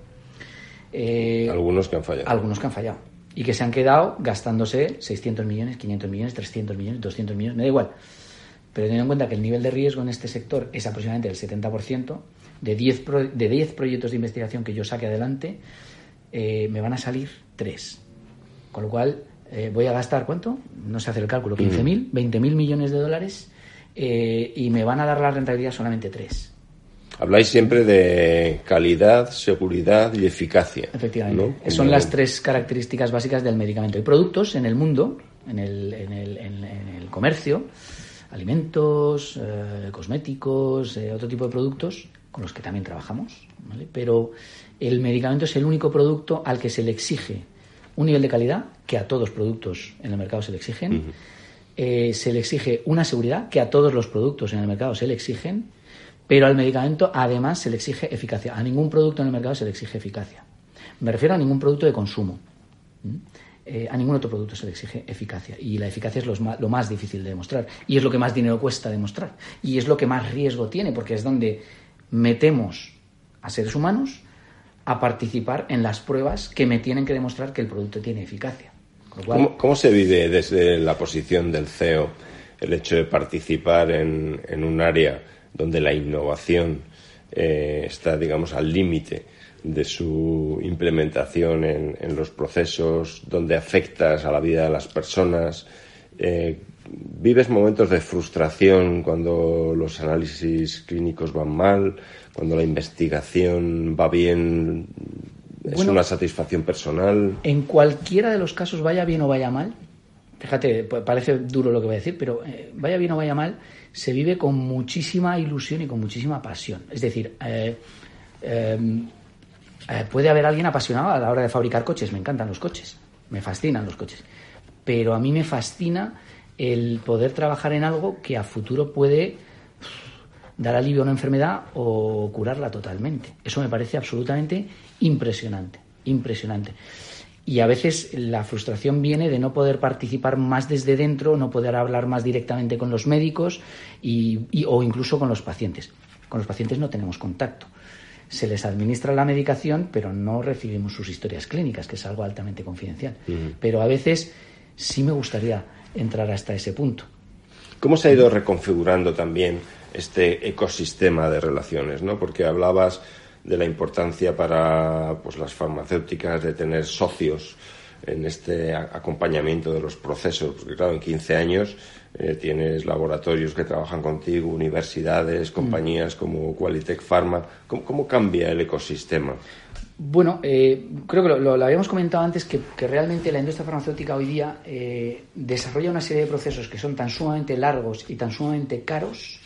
[0.92, 2.28] eh, algunos que han fallado.
[2.28, 2.98] Algunos que han fallado.
[3.36, 7.62] Y que se han quedado gastándose 600 millones, 500 millones, 300 millones, 200 millones, me
[7.62, 7.90] da igual.
[8.72, 11.36] Pero teniendo en cuenta que el nivel de riesgo en este sector es aproximadamente el
[11.36, 12.18] 70%,
[12.62, 15.58] de 10, de 10 proyectos de investigación que yo saque adelante,
[16.32, 18.00] eh, me van a salir 3.
[18.72, 20.58] Con lo cual, eh, voy a gastar, ¿cuánto?
[20.86, 23.50] No sé hacer el cálculo, 15.000, 20.000 millones de dólares
[23.94, 26.52] y me van a dar la rentabilidad solamente 3.
[27.18, 30.88] Habláis siempre de calidad, seguridad y eficacia.
[30.92, 31.70] Efectivamente.
[31.70, 33.98] Son las tres características básicas del medicamento.
[33.98, 37.66] Hay productos en el mundo, en el, en el, en el comercio,
[38.30, 43.86] alimentos, eh, cosméticos, eh, otro tipo de productos con los que también trabajamos, ¿vale?
[43.90, 44.32] pero
[44.80, 47.44] el medicamento es el único producto al que se le exige
[47.94, 51.12] un nivel de calidad que a todos los productos en el mercado se le exigen,
[51.76, 55.06] eh, se le exige una seguridad que a todos los productos en el mercado se
[55.06, 55.70] le exigen
[56.32, 58.56] pero al medicamento además se le exige eficacia.
[58.56, 60.42] A ningún producto en el mercado se le exige eficacia.
[61.00, 62.38] Me refiero a ningún producto de consumo.
[63.66, 65.56] Eh, a ningún otro producto se le exige eficacia.
[65.60, 67.66] Y la eficacia es lo más, difícil de demostrar.
[67.86, 69.36] Y es lo que más dinero cuesta demostrar.
[69.62, 71.62] Y es lo que más riesgo tiene, porque es donde
[72.12, 72.92] metemos
[73.42, 74.20] a seres humanos
[74.84, 78.72] a participar en las pruebas que me tienen que demostrar que el producto tiene eficacia.
[79.58, 82.10] ¿Cómo, se vive desde la posición del CEO
[82.60, 85.20] el hecho de participar en un área
[85.52, 86.80] donde la innovación
[87.34, 89.24] eh, está, digamos, al límite
[89.62, 95.66] de su implementación en, los procesos, donde afectas a la vida de las personas.
[96.18, 96.58] Eh,
[96.94, 101.96] ¿Vives momentos de frustración cuando los análisis clínicos van mal,
[102.34, 104.88] cuando la investigación va bien?
[105.64, 107.38] ¿Es una satisfacción personal?
[107.44, 109.74] En cualquiera de los casos, vaya bien o vaya mal,
[110.38, 113.56] fíjate, parece duro lo que voy a decir, pero eh, vaya bien o vaya mal,
[113.92, 116.82] se vive con muchísima ilusión y con muchísima pasión.
[116.90, 117.76] Es decir, eh,
[118.42, 119.08] em,
[119.88, 122.98] eh, puede haber alguien apasionado a la hora de fabricar coches, me encantan los coches,
[123.30, 124.24] me fascinan los coches,
[124.84, 126.20] pero a mí me fascina
[126.58, 129.36] el poder trabajar en algo que a futuro puede
[130.56, 133.34] dar alivio a una enfermedad o curarla totalmente.
[133.44, 134.66] Eso me parece absolutamente
[135.00, 136.72] impresionante, impresionante.
[137.44, 141.74] Y a veces la frustración viene de no poder participar más desde dentro, no poder
[141.74, 143.60] hablar más directamente con los médicos
[144.00, 145.90] y, o incluso con los pacientes.
[146.28, 147.66] Con los pacientes no tenemos contacto.
[148.28, 152.62] Se les administra la medicación, pero no recibimos sus historias clínicas, que es algo altamente
[152.62, 153.16] confidencial.
[153.60, 154.32] Pero a veces
[154.76, 157.04] sí me gustaría entrar hasta ese punto.
[157.80, 159.60] ¿Cómo se ha ido reconfigurando también
[159.92, 162.02] este ecosistema de relaciones?
[162.02, 162.18] ¿no?
[162.18, 163.00] Porque hablabas
[163.44, 167.56] de la importancia para pues, las farmacéuticas de tener socios
[168.06, 171.76] en este acompañamiento de los procesos, porque claro, en 15 años
[172.18, 175.54] eh, tienes laboratorios que trabajan contigo, universidades, mm.
[175.54, 177.44] compañías como Qualitec Pharma.
[177.66, 179.34] ¿Cómo, cambia el ecosistema?
[180.04, 184.56] Bueno, eh, creo que lo, habíamos comentado antes, que, realmente la industria farmacéutica hoy día
[184.64, 189.38] eh, desarrolla una serie de procesos que son tan sumamente largos y tan sumamente caros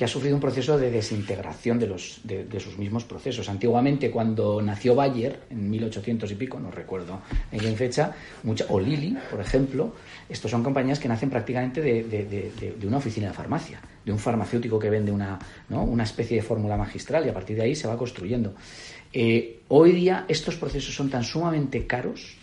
[0.00, 3.50] que ha sufrido un proceso de desintegración de, los, de, sus mismos procesos.
[3.50, 7.20] Antiguamente, cuando nació Bayer, en 1800 y pico, no recuerdo
[7.52, 9.92] en qué fecha, mucha, o Lilly, por ejemplo,
[10.26, 14.88] estos son compañías que nacen prácticamente de, una oficina de farmacia, de un farmacéutico que
[14.88, 18.54] vende una, una especie de fórmula magistral y a partir de ahí se va construyendo.
[19.12, 22.38] Eh, hoy día estos procesos son tan sumamente caros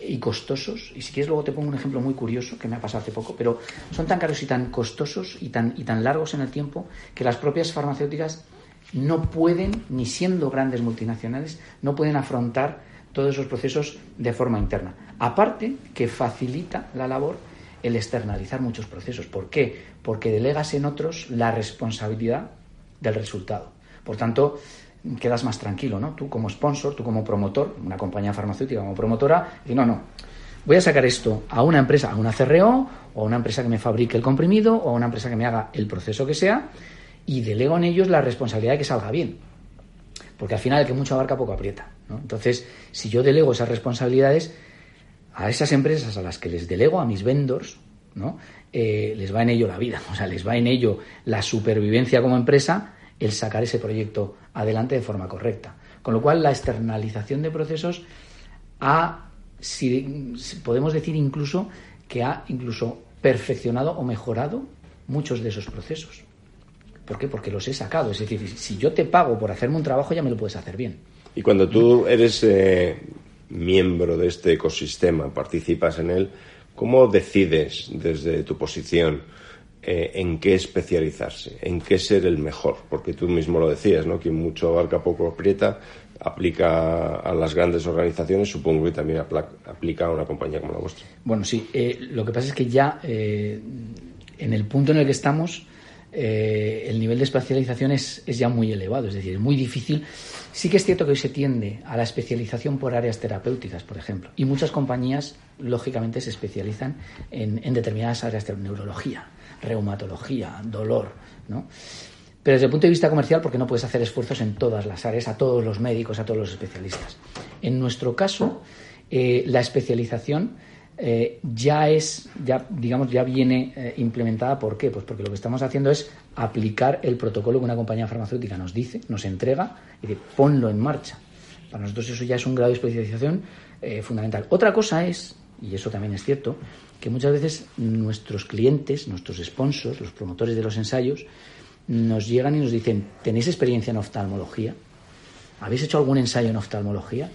[0.00, 2.80] y costosos, y si quieres luego te pongo un ejemplo muy curioso que me ha
[2.80, 6.34] pasado hace poco, pero son tan caros y tan costosos y tan, y tan largos
[6.34, 8.44] en el tiempo que las propias farmacéuticas
[8.92, 12.80] no pueden, ni siendo grandes multinacionales, no pueden afrontar
[13.12, 14.94] todos esos procesos de forma interna.
[15.18, 17.36] Aparte que facilita la labor
[17.82, 19.26] el externalizar muchos procesos.
[19.26, 19.84] ¿Por qué?
[20.02, 22.50] Porque delegas en otros la responsabilidad
[23.00, 23.72] del resultado.
[24.04, 24.58] Por tanto,
[25.20, 26.14] quedas más tranquilo, ¿no?
[26.14, 30.00] Tú como sponsor, tú como promotor, una compañía farmacéutica como promotora, y no, no,
[30.64, 33.68] voy a sacar esto a una empresa, a una CRO, o a una empresa que
[33.68, 36.70] me fabrique el comprimido, o a una empresa que me haga el proceso que sea,
[37.26, 39.38] y delego en ellos la responsabilidad de que salga bien.
[40.38, 41.88] Porque al final el que mucho abarca poco aprieta.
[42.08, 42.18] ¿no?
[42.18, 44.54] Entonces, si yo delego esas responsabilidades
[45.34, 47.78] a esas empresas a las que les delego, a mis vendors,
[48.14, 48.38] ¿no?
[48.72, 52.22] Eh, les va en ello la vida, o sea, les va en ello la supervivencia
[52.22, 55.74] como empresa, el sacar ese proyecto adelante de forma correcta.
[56.02, 58.02] Con lo cual, la externalización de procesos
[58.80, 61.68] ha, si, podemos decir incluso,
[62.08, 64.62] que ha incluso perfeccionado o mejorado
[65.08, 66.22] muchos de esos procesos.
[67.04, 67.28] ¿Por qué?
[67.28, 68.12] Porque los he sacado.
[68.12, 70.76] Es decir, si yo te pago por hacerme un trabajo, ya me lo puedes hacer
[70.76, 70.98] bien.
[71.34, 72.96] Y cuando tú eres eh,
[73.50, 76.30] miembro de este ecosistema, participas en él,
[76.74, 79.22] ¿cómo decides desde tu posición
[79.86, 82.78] eh, en qué especializarse, en qué ser el mejor?
[82.88, 84.18] Porque tú mismo lo decías, ¿no?
[84.18, 85.80] Quien mucho abarca poco aprieta,
[86.20, 91.06] aplica a las grandes organizaciones, supongo que también aplica a una compañía como la vuestra.
[91.24, 91.68] Bueno, sí.
[91.72, 95.66] Eh, lo que pasa es que ya en el punto en el que estamos
[96.16, 100.04] eh, el nivel de especialización es, ya muy elevado, es decir, es muy difícil.
[100.52, 103.98] Sí que es cierto que hoy se tiende a la especialización por áreas terapéuticas, por
[103.98, 106.98] ejemplo, y muchas compañías, lógicamente, se especializan
[107.32, 109.26] en, determinadas áreas de neurología,
[109.62, 111.12] reumatología, dolor,
[111.48, 111.66] ¿no?
[112.44, 115.06] Pero desde el punto de vista comercial, porque no puedes hacer esfuerzos en todas las
[115.06, 117.16] áreas, a todos los médicos, a todos los especialistas.
[117.62, 118.60] En nuestro caso,
[119.10, 120.56] eh, la especialización
[120.98, 124.58] eh, ya es, ya, digamos, ya viene eh, implementada.
[124.58, 124.90] ¿Por qué?
[124.90, 128.74] Pues porque lo que estamos haciendo es aplicar el protocolo que una compañía farmacéutica nos
[128.74, 131.18] dice, nos entrega y dice, ponlo en marcha.
[131.70, 133.42] Para nosotros eso ya es un grado de especialización
[134.02, 134.46] fundamental.
[134.48, 136.56] Otra cosa es, y eso también es cierto,
[137.04, 141.26] que muchas veces nuestros clientes, nuestros sponsors, los promotores de los ensayos,
[141.86, 144.74] nos llegan y nos dicen, ¿tenéis experiencia en oftalmología?
[145.60, 147.30] ¿Habéis hecho algún ensayo en oftalmología?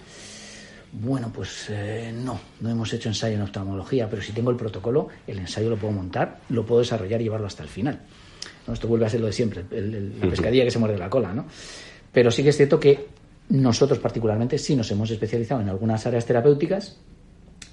[0.92, 5.10] Bueno, pues eh, no, no hemos hecho ensayo en oftalmología, pero si tengo el protocolo,
[5.28, 8.00] el ensayo lo puedo montar, lo puedo desarrollar y llevarlo hasta el final.
[8.74, 11.46] Esto vuelve a ser lo de siempre, la pescadilla que se muerde la cola, ¿no?
[12.12, 13.06] Pero sí que es cierto que
[13.50, 16.98] nosotros particularmente sí nos hemos especializado en algunas áreas terapéuticas,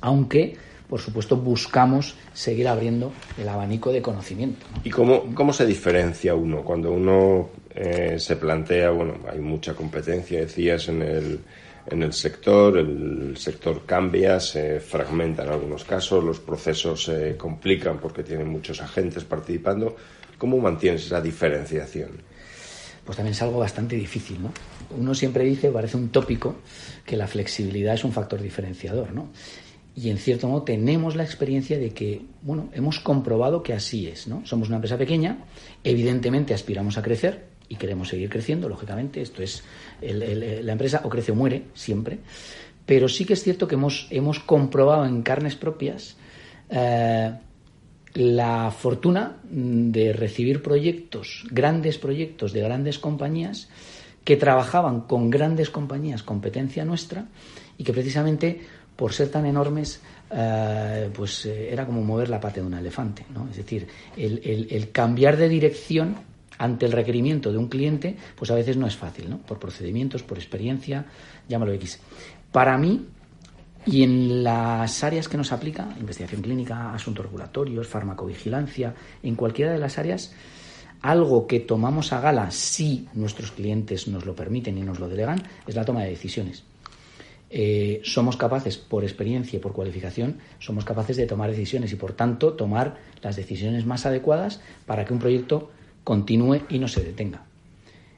[0.01, 0.57] aunque
[0.89, 4.67] por supuesto, buscamos seguir abriendo el abanico de conocimiento.
[4.85, 6.63] ¿Y cómo, cómo, se diferencia uno?
[6.63, 11.41] Cuando uno eh, se plantea, bueno, hay mucha competencia, decías, en el,
[11.89, 17.99] en el sector, el sector cambia, se fragmenta en algunos casos, los procesos se complican
[17.99, 19.97] porque tienen muchos agentes participando.
[20.39, 22.11] ¿Cómo mantienes esa diferenciación?
[23.05, 24.53] Pues también es algo bastante difícil, ¿no?
[24.99, 26.57] Uno siempre dice, parece un tópico,
[27.05, 29.29] que la flexibilidad es un factor diferenciador, ¿no?
[29.97, 34.29] Y en cierto modo tenemos la experiencia de que, bueno, hemos comprobado que así es,
[34.29, 34.45] ¿no?
[34.45, 35.39] Somos una empresa pequeña,
[35.83, 39.65] evidentemente aspiramos a crecer, y queremos seguir creciendo, lógicamente, esto es
[40.01, 42.19] la empresa o crece o muere siempre,
[42.85, 46.17] pero sí que es cierto que hemos, hemos comprobado en carnes propias
[46.71, 47.33] eh,
[48.15, 53.69] la fortuna de recibir proyectos, grandes proyectos de grandes compañías
[54.25, 57.27] que trabajaban con grandes compañías, competencia nuestra,
[57.79, 58.61] y que precisamente
[58.97, 63.25] por ser tan enormes, eh, pues eh, era como mover la pata de un elefante,
[63.33, 63.49] ¿no?
[63.51, 66.17] Es decir, el, el cambiar de dirección
[66.59, 69.39] ante el requerimiento de un cliente, pues a veces no es fácil, ¿no?
[69.39, 71.05] Por procedimientos, por experiencia,
[71.49, 72.01] llámalo X.
[72.51, 73.07] Para mí,
[73.87, 79.79] y en las áreas que nos aplica, investigación clínica, asuntos regulatorios, farmacovigilancia, en cualquiera de
[79.79, 80.35] las áreas,
[81.03, 85.41] algo que tomamos a gala si nuestros clientes nos lo permiten y nos lo delegan,
[85.67, 86.65] es la toma de decisiones.
[87.59, 92.13] Eh, somos capaces, por experiencia y por cualificación, somos capaces de tomar decisiones y, por
[92.13, 95.71] tanto, tomar las decisiones más adecuadas para que un proyecto
[96.05, 97.47] continúe y no se detenga.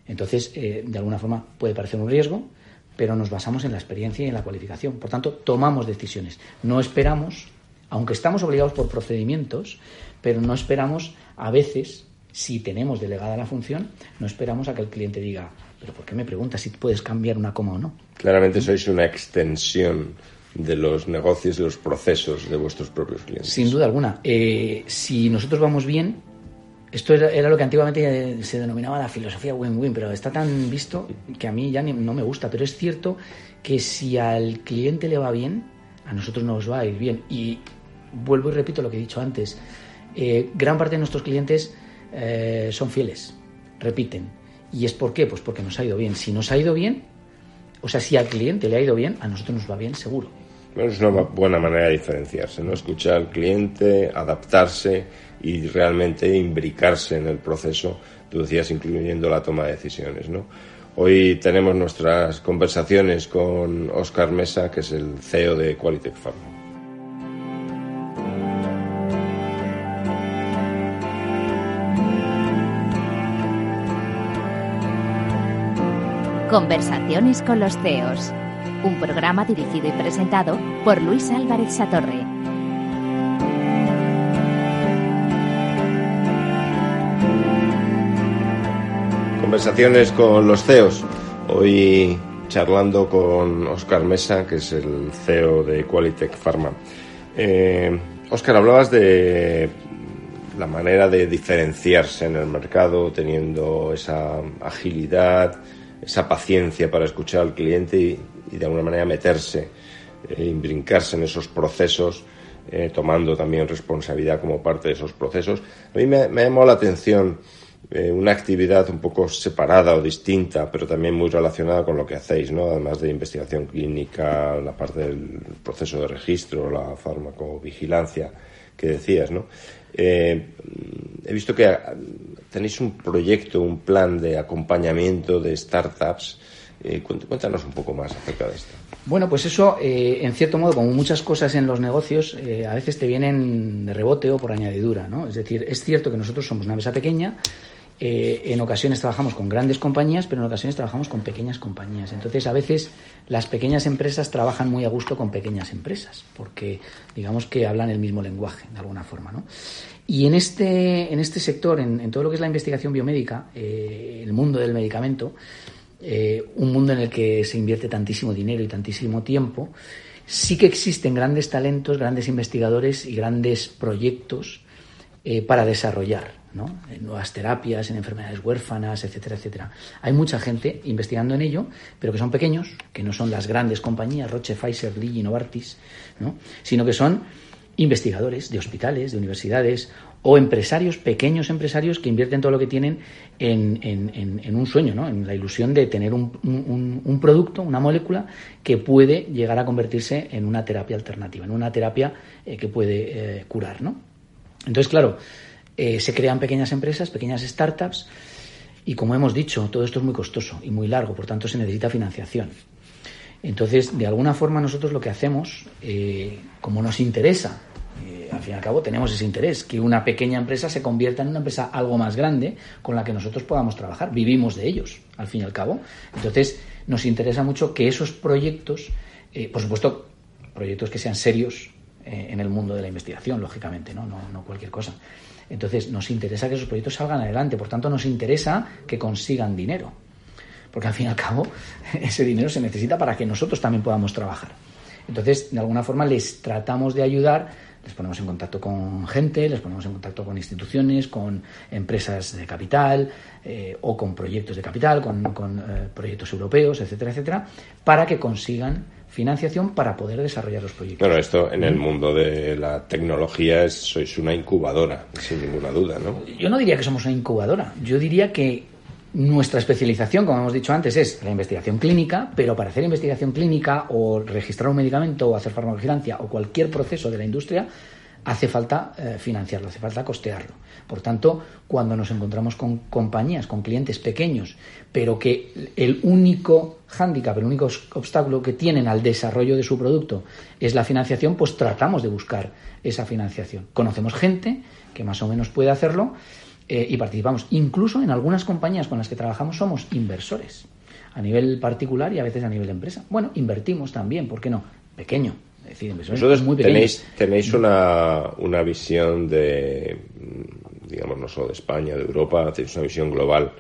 [0.09, 2.49] Entonces, eh, de alguna forma puede parecer un riesgo,
[2.97, 4.95] pero nos basamos en la experiencia y en la cualificación.
[4.95, 6.41] Por tanto, tomamos decisiones.
[6.65, 7.47] No esperamos,
[7.91, 9.79] aunque estamos obligados por procedimientos,
[10.21, 14.89] pero no esperamos a veces, si tenemos delegada la función, no esperamos a que el
[14.89, 17.93] cliente diga, pero ¿por qué me preguntas si puedes cambiar una coma o no?
[18.15, 20.15] Claramente sois una extensión
[20.55, 23.53] de los negocios y los procesos de vuestros propios clientes.
[23.53, 24.21] Sin duda alguna.
[24.25, 26.17] Eh, si nosotros vamos bien,
[26.91, 31.07] esto era, lo que antiguamente se denominaba la filosofía win-win, pero está tan visto
[31.39, 32.51] que a mí ya no me gusta.
[32.51, 33.17] Pero es cierto
[33.63, 35.65] que si al cliente le va bien,
[36.07, 37.23] a nosotros nos va a ir bien.
[37.29, 37.59] Y
[38.13, 39.59] vuelvo y repito lo que he dicho antes.
[40.17, 41.75] Eh, gran parte de nuestros clientes
[42.13, 43.35] eh, son fieles,
[43.79, 44.38] repiten.
[44.73, 45.27] ¿Y es por qué?
[45.27, 46.15] Pues porque nos ha ido bien.
[46.15, 47.05] Si nos ha ido bien,
[47.81, 50.29] o sea, si al cliente le ha ido bien, a nosotros nos va bien, seguro.
[50.77, 52.73] es una buena manera de diferenciarse, ¿no?
[52.73, 55.05] Escuchar al cliente, adaptarse
[55.43, 60.47] y realmente imbricarse en el proceso, tú decías, incluyendo la toma de decisiones, ¿no?
[60.97, 66.58] Hoy tenemos nuestras conversaciones con Oscar Mesa, que es el CEO de Qualitech Pharma.
[76.59, 78.33] Conversaciones con los CEOs,
[78.83, 82.19] un programa dirigido y presentado por Luis Álvarez Satorre.
[89.41, 91.05] Conversaciones con los CEOs.
[91.47, 92.19] Hoy
[92.49, 96.73] charlando con Oscar Mesa, que es el CEO de Qualitech Pharma.
[97.37, 97.97] Eh,
[98.31, 99.71] Oscar, hablabas de
[100.59, 105.57] la manera de diferenciarse en el mercado, teniendo esa agilidad,
[106.03, 108.19] esa paciencia para escuchar al cliente y,
[108.57, 109.69] de alguna manera meterse,
[110.29, 112.25] eh, imbrincarse en esos procesos,
[112.71, 115.63] eh, tomando también responsabilidad como parte de esos procesos.
[115.95, 117.39] A mí me, me llamó la atención
[117.91, 122.17] eh, una actividad un poco separada o distinta, pero también muy relacionada con lo que
[122.17, 122.71] hacéis, ¿no?
[122.71, 128.31] Además de investigación clínica, la parte del proceso de registro, la farmacovigilancia
[128.77, 129.47] que decías, ¿no?
[129.95, 130.55] Eh,
[131.25, 131.77] he visto que
[132.51, 136.39] tenéis un proyecto, un plan de acompañamiento de startups.
[136.83, 138.73] Eh, cuéntanos un poco más acerca de esto.
[139.07, 143.07] Bueno, pues eso, en cierto modo, como muchas cosas en los negocios, a veces te
[143.07, 145.27] vienen de rebote o por añadidura, ¿no?
[145.27, 147.39] Es decir, es cierto que nosotros somos una empresa pequeña,
[148.01, 152.13] eh, en ocasiones trabajamos con grandes compañías, pero en ocasiones trabajamos con pequeñas compañías.
[152.13, 152.91] Entonces, a veces
[153.27, 156.81] las pequeñas empresas trabajan muy a gusto con pequeñas empresas, porque
[157.17, 159.33] digamos que hablan el mismo lenguaje, de alguna forma.
[159.33, 159.45] ¿no?
[160.07, 164.23] Y en este, en este sector, en, todo lo que es la investigación biomédica, eh,
[164.25, 165.35] el mundo del medicamento,
[166.01, 169.71] eh, un mundo en el que se invierte tantísimo dinero y tantísimo tiempo,
[170.25, 174.61] sí que existen grandes talentos, grandes investigadores y grandes proyectos
[175.47, 176.39] para desarrollar
[176.91, 179.71] en nuevas terapias, en enfermedades huérfanas, etcétera, etcétera.
[180.03, 181.67] Hay mucha gente investigando en ello,
[181.99, 185.79] pero que son pequeños, que no son las grandes compañías, Roche, Pfizer, Lee, Novartis,
[186.21, 186.37] ¿no?
[186.63, 187.23] sino que son
[187.77, 189.91] investigadores de hospitales, de universidades
[190.23, 192.99] o empresarios, pequeños empresarios que invierten todo lo que tienen
[193.39, 195.09] en, un sueño, ¿no?
[195.09, 198.27] en la ilusión de tener un, producto, una molécula
[198.63, 202.13] que puede llegar a convertirse en una terapia alternativa, en una terapia
[202.45, 203.81] eh, que puede eh, curar.
[203.81, 203.95] ¿no?
[204.67, 205.19] Entonces, claro,
[205.79, 208.09] eh, se crean pequeñas empresas, pequeñas startups,
[208.85, 211.57] y como hemos dicho, todo esto es muy costoso y muy largo, por tanto se
[211.57, 212.51] necesita financiación.
[213.45, 217.61] Entonces, de alguna forma nosotros lo que hacemos, eh, como nos interesa,
[218.05, 221.23] eh, al fin y al cabo tenemos ese interés, que una pequeña empresa se convierta
[221.23, 224.11] en una empresa algo más grande con la que nosotros podamos trabajar.
[224.11, 225.79] Vivimos de ellos, al fin y al cabo.
[226.17, 228.89] Entonces, nos interesa mucho que esos proyectos,
[229.53, 230.09] por supuesto,
[230.55, 231.71] proyectos que sean serios
[232.05, 234.95] en el mundo de la investigación, lógicamente, no, no, no cualquier cosa
[235.51, 239.93] entonces nos interesa que esos proyectos salgan adelante, por tanto nos interesa que consigan dinero,
[240.71, 241.47] porque al fin y al cabo
[242.01, 244.51] ese dinero se necesita para que nosotros también podamos trabajar.
[245.09, 247.49] Entonces, de alguna forma les tratamos de ayudar,
[247.85, 252.47] les ponemos en contacto con gente, les ponemos en contacto con instituciones, con empresas de
[252.47, 253.09] capital
[253.45, 257.47] eh, o con proyectos de capital, con, eh, proyectos europeos, etcétera, etcétera,
[257.85, 261.07] para que consigan financiación para poder desarrollar los proyectos.
[261.07, 265.99] Bueno, esto en el mundo de la tecnología es, sois una incubadora, sin ninguna duda,
[265.99, 266.27] ¿no?
[266.39, 268.65] Yo no diría que somos una incubadora, yo diría que
[269.15, 273.87] nuestra especialización, como hemos dicho antes, es la investigación clínica, pero para hacer investigación clínica
[273.89, 277.67] o registrar un medicamento o hacer farmacovigilancia o cualquier proceso de la industria,
[278.25, 280.53] hace falta eh, financiarlo, hace falta costearlo.
[280.87, 284.57] Por tanto, cuando nos encontramos con compañías, con clientes pequeños,
[284.93, 290.25] pero que el único hándicap, el único obstáculo que tienen al desarrollo de su producto
[290.61, 293.67] es la financiación, pues tratamos de buscar esa financiación.
[293.73, 294.63] Conocemos gente
[294.95, 296.15] que más o menos puede hacerlo
[296.69, 297.47] eh, y participamos.
[297.51, 300.67] Incluso en algunas compañías con las que trabajamos somos inversores,
[301.15, 303.05] a nivel particular y a veces a nivel de empresa.
[303.11, 304.63] Bueno, invertimos también, ¿por qué no?
[304.95, 305.35] Pequeño,
[305.97, 309.97] vosotros tenéis, tenéis una, una visión de,
[310.89, 313.53] digamos, no solo de España, de Europa, tenéis una visión global,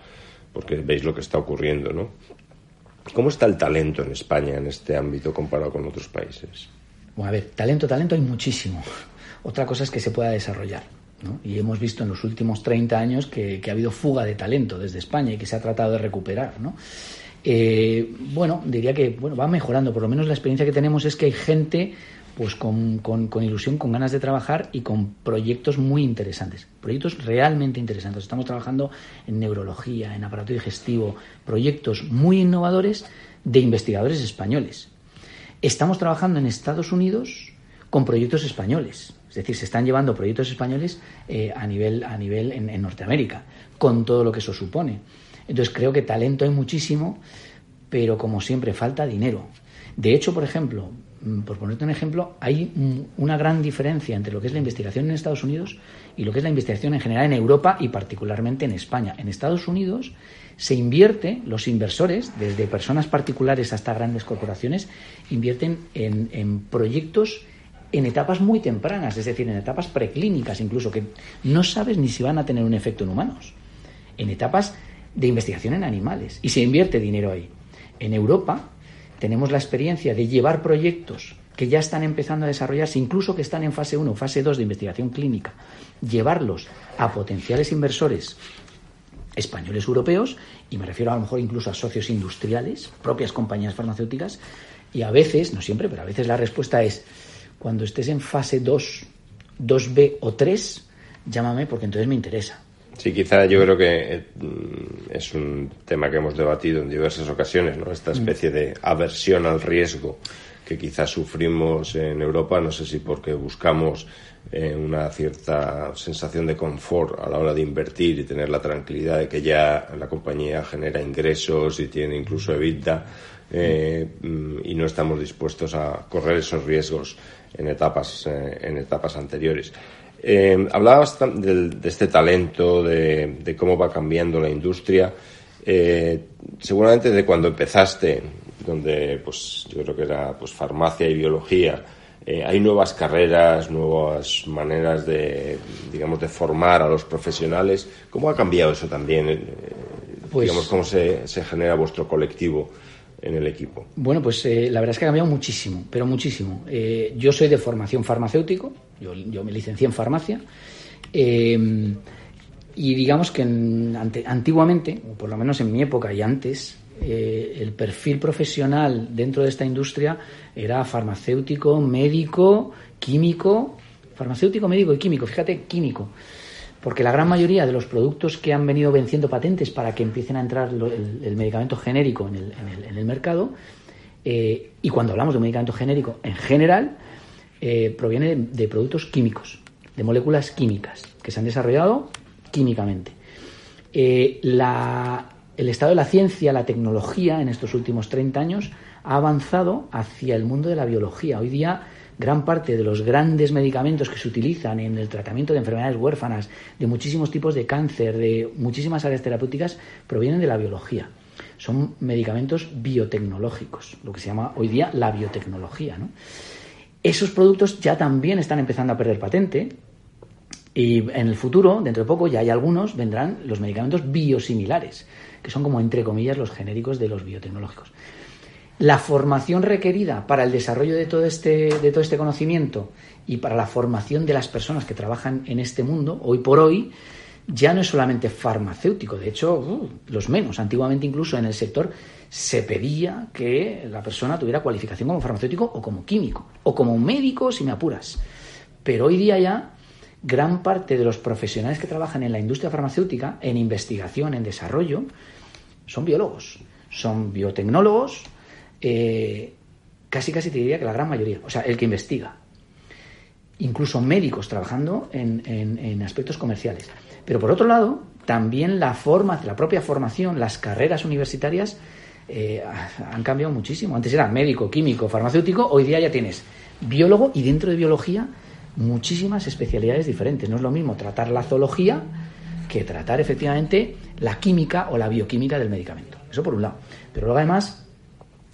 [0.53, 2.11] porque veis lo que está ocurriendo, ¿no?
[3.12, 6.68] ¿Cómo está el talento en España en este ámbito comparado con otros países?
[7.16, 8.82] Bueno, a ver, talento, talento hay muchísimo.
[9.43, 10.82] Otra cosa es que se pueda desarrollar.
[11.45, 14.99] Y hemos visto en los últimos 30 años que, ha habido fuga de talento desde
[14.99, 16.61] España y que se ha tratado de recuperar.
[16.61, 16.77] ¿no?
[17.43, 19.93] Eh, bueno, diría que bueno, va mejorando.
[19.93, 21.95] Por lo menos la experiencia que tenemos es que hay gente
[22.39, 27.81] pues con, con, ilusión, con ganas de trabajar y con proyectos muy interesantes, proyectos realmente
[27.81, 28.23] interesantes.
[28.23, 28.93] Estamos trabajando
[29.27, 33.07] en neurología, en aparato digestivo, proyectos muy innovadores
[33.43, 34.89] de investigadores españoles.
[35.62, 37.47] Estamos trabajando en Estados Unidos
[37.91, 42.53] con proyectos españoles, es decir, se están llevando proyectos españoles eh, a nivel, a nivel
[42.53, 43.43] en Norteamérica,
[43.78, 45.01] con todo lo que eso supone.
[45.49, 47.18] Entonces creo que talento hay muchísimo,
[47.89, 49.47] pero como siempre falta dinero.
[49.97, 50.91] De hecho, por ejemplo,
[51.22, 52.70] mm, por ponerte un ejemplo, hay
[53.16, 55.78] una gran diferencia entre lo que es la investigación en Estados Unidos
[56.16, 59.14] y lo que es la investigación en general en Europa y particularmente en España.
[59.18, 60.12] En Estados Unidos
[60.57, 64.89] se invierte, los inversores, desde personas particulares hasta grandes corporaciones,
[65.30, 67.47] invierten en, en proyectos
[67.93, 71.05] en etapas muy tempranas, es decir, en etapas preclínicas incluso, que
[71.45, 73.55] no sabes ni si van a tener un efecto en humanos,
[74.16, 74.74] en etapas
[75.14, 77.49] de investigación en animales, y se invierte dinero ahí.
[77.99, 78.68] En Europa
[79.18, 83.64] tenemos la experiencia de llevar proyectos que ya están empezando a desarrollarse, incluso que están
[83.64, 85.55] en fase 1, fase 2 de investigación clínica,
[86.01, 86.68] llevarlos
[86.99, 88.36] a potenciales inversores
[89.34, 90.36] españoles europeos,
[90.70, 94.39] y me refiero a lo mejor incluso a socios industriales, propias compañías farmacéuticas,
[94.93, 97.05] y a veces, no siempre, pero a veces la respuesta es,
[97.59, 99.02] cuando estés en fase 2,
[99.61, 100.84] 2B o 3,
[101.26, 102.61] llámame porque entonces me interesa.
[102.96, 107.78] Sí, quizá yo creo que mm, es un tema que hemos debatido en diversas ocasiones,
[107.78, 107.90] ¿no?
[107.92, 110.18] Esta especie de aversión al riesgo
[110.68, 114.06] que quizás sufrimos en Europa, no sé si porque buscamos
[114.52, 119.18] eh, una cierta sensación de confort a la hora de invertir y tener la tranquilidad
[119.18, 123.06] de que ya la compañía genera ingresos y tiene incluso EBITDA
[123.50, 127.16] eh, mm, y no estamos dispuestos a correr esos riesgos
[127.55, 129.72] en etapas, eh, en etapas anteriores.
[130.20, 135.12] Eh, hablabas de, este talento, de, cómo va cambiando la industria.
[135.64, 136.20] Eh,
[136.59, 138.22] seguramente de cuando empezaste,
[138.66, 141.84] donde pues yo creo que era pues farmacia y biología,
[142.26, 145.59] eh, hay nuevas carreras, nuevas maneras de
[145.90, 147.88] digamos de formar a los profesionales.
[148.11, 149.46] ¿Cómo ha cambiado eso también?
[150.30, 152.70] Pues digamos cómo se, se genera vuestro colectivo
[153.21, 153.87] en el equipo?
[153.97, 156.64] Bueno, pues eh, la verdad es que ha cambiado muchísimo, pero muchísimo.
[156.69, 160.41] Eh, yo soy de formación farmacéutico, yo, me licencié en farmacia,
[161.12, 161.95] eh,
[162.77, 168.19] y digamos que antiguamente, o por lo menos en mi época y antes, el perfil
[168.19, 170.19] profesional dentro de esta industria
[170.55, 173.77] era farmacéutico, médico, químico,
[174.14, 176.09] farmacéutico, médico y químico, fíjate, químico
[176.81, 180.37] porque la gran mayoría de los productos que han venido venciendo patentes para que empiecen
[180.37, 183.51] a entrar el, medicamento genérico en el, mercado,
[184.24, 186.97] eh, y cuando hablamos de un medicamento genérico en general,
[187.61, 189.59] eh, proviene de, productos químicos,
[189.97, 192.11] de moléculas químicas, que se han desarrollado
[192.53, 193.12] químicamente.
[193.93, 198.70] Eh, el estado de la ciencia, la tecnología en estos últimos 30 años
[199.03, 201.41] ha avanzado hacia el mundo de la biología.
[201.41, 201.83] Hoy día
[202.19, 206.49] gran parte de los grandes medicamentos que se utilizan en el tratamiento de enfermedades huérfanas,
[206.79, 211.09] de muchísimos tipos de cáncer, de muchísimas áreas terapéuticas, provienen de la biología.
[211.57, 215.97] Son medicamentos biotecnológicos, lo que se llama hoy día la biotecnología.
[217.03, 219.69] Esos productos ya también están empezando a perder patente,
[220.75, 225.07] y en el futuro, dentro de poco, ya hay algunos, vendrán los medicamentos biosimilares,
[225.43, 227.93] que son como, entre comillas, los genéricos de los biotecnológicos
[228.79, 232.93] la formación requerida para el desarrollo de todo este, de todo este conocimiento
[233.26, 236.93] y para la formación de las personas que trabajan en este mundo, hoy por hoy,
[237.47, 240.59] ya no es solamente farmacéutico, de hecho, uh, los menos.
[240.59, 241.91] Antiguamente incluso en el sector
[242.29, 247.51] se pedía que la persona tuviera cualificación como farmacéutico o como químico, o como médico
[247.51, 248.18] si me apuras.
[248.83, 249.74] Pero hoy día ya
[250.22, 255.05] gran parte de los profesionales que trabajan en la industria farmacéutica, en investigación, en desarrollo,
[255.87, 256.61] son biólogos,
[256.91, 258.24] son biotecnólogos,
[258.81, 259.55] eh,
[260.09, 262.37] casi casi te diría que la gran mayoría, o sea, el que investiga.
[263.59, 266.89] Incluso médicos trabajando en, aspectos comerciales.
[267.24, 271.76] Pero por otro lado, también la forma, la propia formación, las carreras universitarias
[272.29, 272.62] eh,
[273.12, 273.97] han cambiado muchísimo.
[273.97, 276.45] Antes era médico, químico, farmacéutico, hoy día ya tienes
[276.81, 278.29] biólogo y dentro de biología
[278.76, 280.49] muchísimas especialidades diferentes.
[280.49, 282.03] No es lo mismo tratar la zoología
[282.68, 286.18] que tratar efectivamente la química o la bioquímica del medicamento.
[286.31, 286.76] Eso por un lado.
[287.12, 287.88] Pero luego además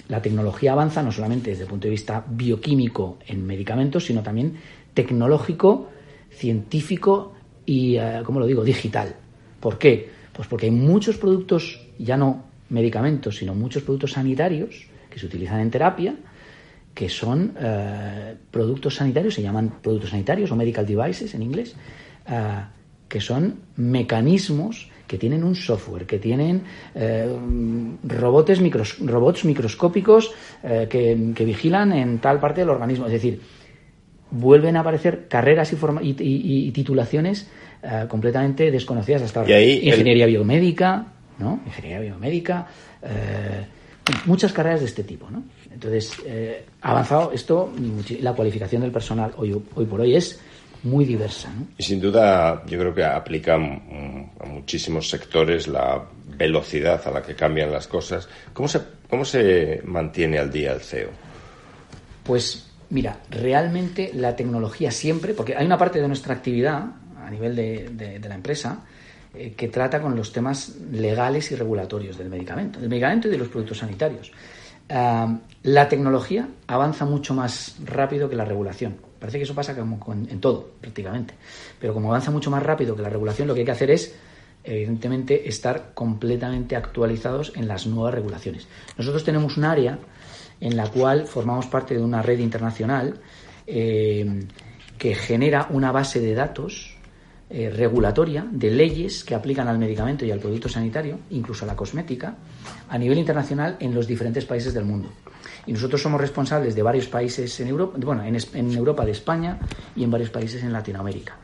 [0.09, 4.57] la tecnología avanza no solamente desde el punto de vista bioquímico en medicamentos, sino también
[4.93, 5.91] tecnológico,
[6.31, 7.33] científico
[7.65, 9.17] y, eh, como lo digo?, digital.
[9.61, 10.11] ¿Por qué?
[10.33, 15.61] Pues porque hay muchos productos, ya no medicamentos, sino muchos productos sanitarios que se utilizan
[15.61, 16.17] en terapia,
[16.93, 21.75] que son eh, productos sanitarios, se llaman productos sanitarios o medical devices en inglés,
[22.27, 22.65] eh,
[23.09, 26.63] que son mecanismos que tienen un software, que tienen
[26.95, 27.27] eh,
[28.05, 28.61] robots,
[29.01, 30.33] robots microscópicos
[30.63, 33.07] eh, que, vigilan en tal parte del organismo.
[33.07, 33.41] Es decir,
[34.31, 37.49] vuelven a aparecer carreras y, titulaciones
[37.83, 39.61] eh, completamente desconocidas hasta ahora.
[39.61, 41.07] Ingeniería biomédica,
[41.39, 41.61] ¿no?
[41.67, 42.67] Ingeniería biomédica,
[44.25, 45.45] muchas carreras de este tipo, ¿no?
[45.71, 46.17] Entonces,
[46.81, 47.73] ha avanzado esto,
[48.21, 50.41] la cualificación del personal hoy, hoy por hoy es
[50.85, 51.51] muy diversa.
[51.77, 56.05] Y sin duda yo creo que aplica a muchísimos sectores la
[56.37, 58.29] velocidad a la que cambian las cosas.
[58.53, 61.11] ¿Cómo se, cómo se mantiene al día el CEO?
[62.23, 66.85] Pues mira, realmente la tecnología siempre, porque hay una parte de nuestra actividad
[67.19, 68.85] a nivel de, la empresa
[69.35, 73.39] eh, que trata con los temas legales y regulatorios del medicamento, del medicamento y de
[73.39, 74.31] los productos sanitarios.
[74.91, 78.97] Ah, la tecnología avanza mucho más rápido que la regulación.
[79.25, 81.33] Parece que eso pasa como en todo, prácticamente.
[81.81, 84.15] Pero como avanza mucho más rápido que la regulación, lo que hay que hacer es,
[84.63, 88.69] evidentemente, estar completamente actualizados en las nuevas regulaciones.
[88.99, 89.99] Nosotros tenemos un área
[90.61, 93.19] en la cual formamos parte de una red internacional
[93.67, 94.45] eh,
[94.99, 96.99] que genera una base de datos
[97.49, 101.77] eh, regulatoria de leyes que aplican al medicamento y al producto sanitario, incluso a la
[101.77, 102.37] cosmética,
[102.91, 105.09] a nivel internacional en los diferentes países del mundo.
[105.67, 109.59] Y nosotros somos responsables de varios países en Europa, bueno, en, Europa de España
[109.97, 111.37] y en varios países en Latinoamérica.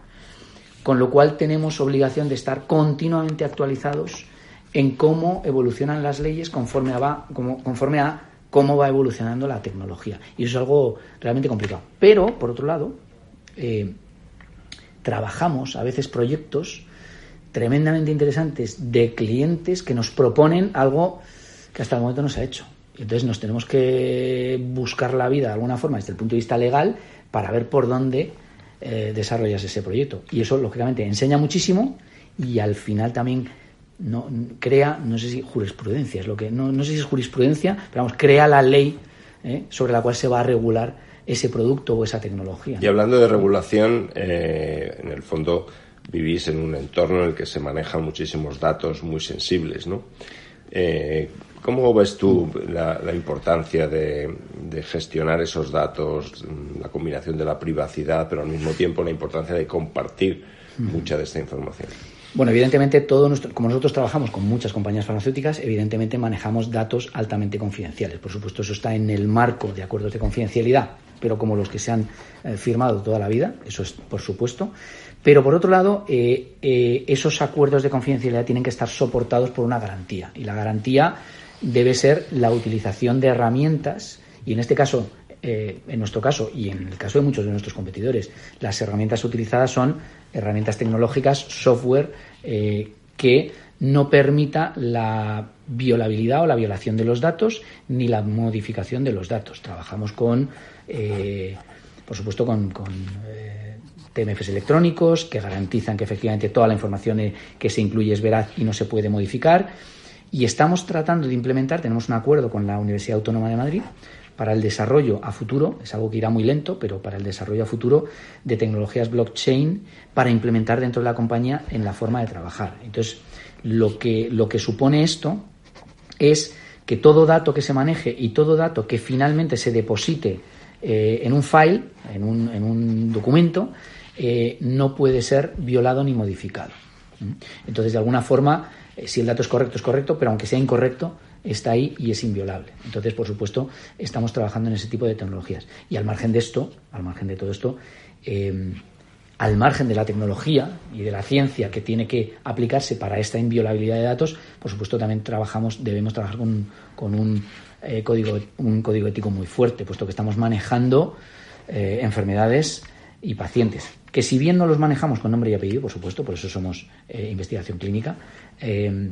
[0.83, 4.27] Con lo cual tenemos obligación de estar continuamente actualizados
[4.73, 10.21] en cómo evolucionan las leyes conforme a, conforme a cómo va evolucionando la tecnología.
[10.37, 11.83] Y eso es algo realmente complicado.
[11.99, 12.95] Pero, por otro lado,
[13.57, 13.95] eh,
[15.03, 16.85] trabajamos a veces proyectos
[17.53, 21.21] tremendamente interesantes de clientes que nos proponen algo
[21.73, 22.65] que hasta el momento no se ha hecho.
[23.01, 26.59] Entonces nos tenemos que buscar la vida de alguna forma desde el punto de vista
[26.59, 26.97] legal
[27.31, 28.33] para ver por dónde
[28.81, 30.23] eh, desarrollas ese proyecto.
[30.31, 31.99] Y eso, lógicamente, enseña muchísimo
[32.39, 33.49] y al final también
[33.99, 34.29] no
[34.59, 38.05] crea, no sé si jurisprudencia es lo que, no, no sé si es jurisprudencia, pero
[38.05, 38.99] vamos, crea la ley
[39.45, 39.65] ¿eh?
[39.69, 40.97] sobre la cual se va a regular
[41.27, 42.79] ese producto o esa tecnología.
[42.81, 45.67] Y hablando de regulación, eh, en el fondo
[46.11, 50.03] vivís en un entorno en el que se manejan muchísimos datos muy sensibles, ¿no?
[50.71, 51.29] Eh,
[51.63, 54.35] ¿Cómo ves tú la, importancia de,
[54.71, 56.45] de, gestionar esos datos,
[56.81, 60.45] la combinación de la privacidad, pero al mismo tiempo la importancia de compartir
[60.79, 61.89] mucha de esta información?
[62.33, 67.59] Bueno, evidentemente, todo nuestro, como nosotros trabajamos con muchas compañías farmacéuticas, evidentemente manejamos datos altamente
[67.59, 68.19] confidenciales.
[68.19, 70.91] Por supuesto, eso está en el marco de acuerdos de confidencialidad,
[71.21, 72.09] pero como los que se han
[72.45, 74.71] eh, firmado toda la vida, eso es por supuesto.
[75.23, 79.65] Pero por otro lado, eh, eh, esos acuerdos de confidencialidad tienen que estar soportados por
[79.65, 80.31] una garantía.
[80.35, 81.17] Y la garantía
[81.61, 85.11] debe ser la utilización de herramientas, y en este caso
[85.43, 88.31] en nuestro caso y en el caso de muchos de nuestros competidores,
[88.61, 89.97] las herramientas utilizadas son
[90.33, 97.63] herramientas tecnológicas, software eh, que no permita la violabilidad o la violación de los datos
[97.89, 99.63] ni la modificación de los datos.
[99.63, 100.51] Trabajamos con,
[100.87, 101.57] eh,
[102.05, 102.71] por supuesto, con,
[103.27, 103.77] eh,
[104.13, 108.65] TMFs electrónicos que garantizan que efectivamente toda la información que se incluye es veraz y
[108.65, 109.69] no se puede modificar.
[110.33, 113.83] Y estamos tratando de implementar, tenemos un acuerdo con la Universidad Autónoma de Madrid
[114.37, 117.65] para el desarrollo a futuro, es algo que irá muy lento, pero para el desarrollo
[117.65, 118.07] a futuro
[118.43, 122.79] de tecnologías blockchain para implementar dentro de la compañía en la forma de trabajar.
[122.83, 123.19] Entonces,
[123.65, 125.45] lo que, lo que supone esto
[126.19, 126.55] es
[126.87, 130.41] que todo dato que se maneje y todo dato que finalmente se deposite
[130.81, 131.83] eh, en un file,
[132.15, 133.73] en un, en un documento,
[134.17, 136.73] eh, no puede ser violado ni modificado.
[137.67, 138.71] Entonces, de alguna forma,
[139.07, 142.23] si el dato es correcto, es correcto, pero aunque sea incorrecto, está ahí y es
[142.25, 142.73] inviolable.
[142.85, 145.67] Entonces, por supuesto, estamos trabajando en ese tipo de tecnologías.
[145.89, 147.77] Y al margen de esto, al margen de todo esto,
[148.25, 148.75] eh,
[149.41, 153.39] al margen de la tecnología y de la ciencia que tiene que aplicarse para esta
[153.39, 157.43] inviolabilidad de datos, por supuesto también trabajamos, debemos trabajar con, un,
[157.83, 161.17] eh, código, un código ético muy fuerte, puesto que estamos manejando
[161.69, 162.83] eh, enfermedades
[163.23, 166.35] y pacientes, que si bien no los manejamos con nombre y apellido, por supuesto, por
[166.35, 168.17] eso somos investigación clínica,
[168.61, 169.11] eh,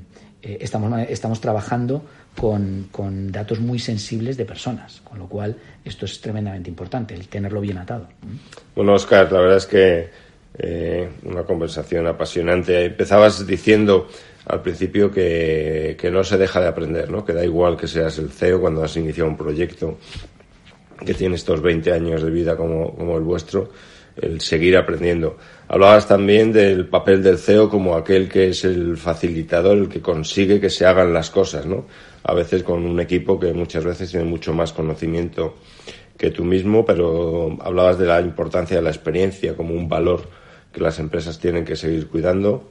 [0.61, 2.03] estamos, estamos trabajando
[2.39, 7.29] con, con, datos muy sensibles de personas, con lo cual esto es tremendamente importante, el
[7.29, 8.09] tenerlo bien atado.
[8.75, 10.09] Bueno, Oscar, la verdad es que
[10.61, 12.87] eh, una conversación apasionante.
[12.87, 14.09] Empezabas diciendo
[14.47, 17.25] al principio que, que, no se deja de aprender, ¿no?
[17.25, 19.99] que da igual que seas el CEO cuando has iniciado un proyecto
[21.05, 23.71] que tiene estos 20 años de vida como, como el vuestro
[24.21, 25.37] el seguir aprendiendo.
[25.69, 30.61] Hablabas también del papel del CEO como aquel que es el facilitador, el que consigue
[30.61, 31.87] que se hagan las cosas, ¿no?
[32.25, 35.57] A veces con un equipo que muchas veces tiene mucho más conocimiento
[36.17, 40.29] que tú mismo, pero hablabas de la importancia de la experiencia como un valor
[40.73, 42.69] que las empresas tienen que seguir cuidando.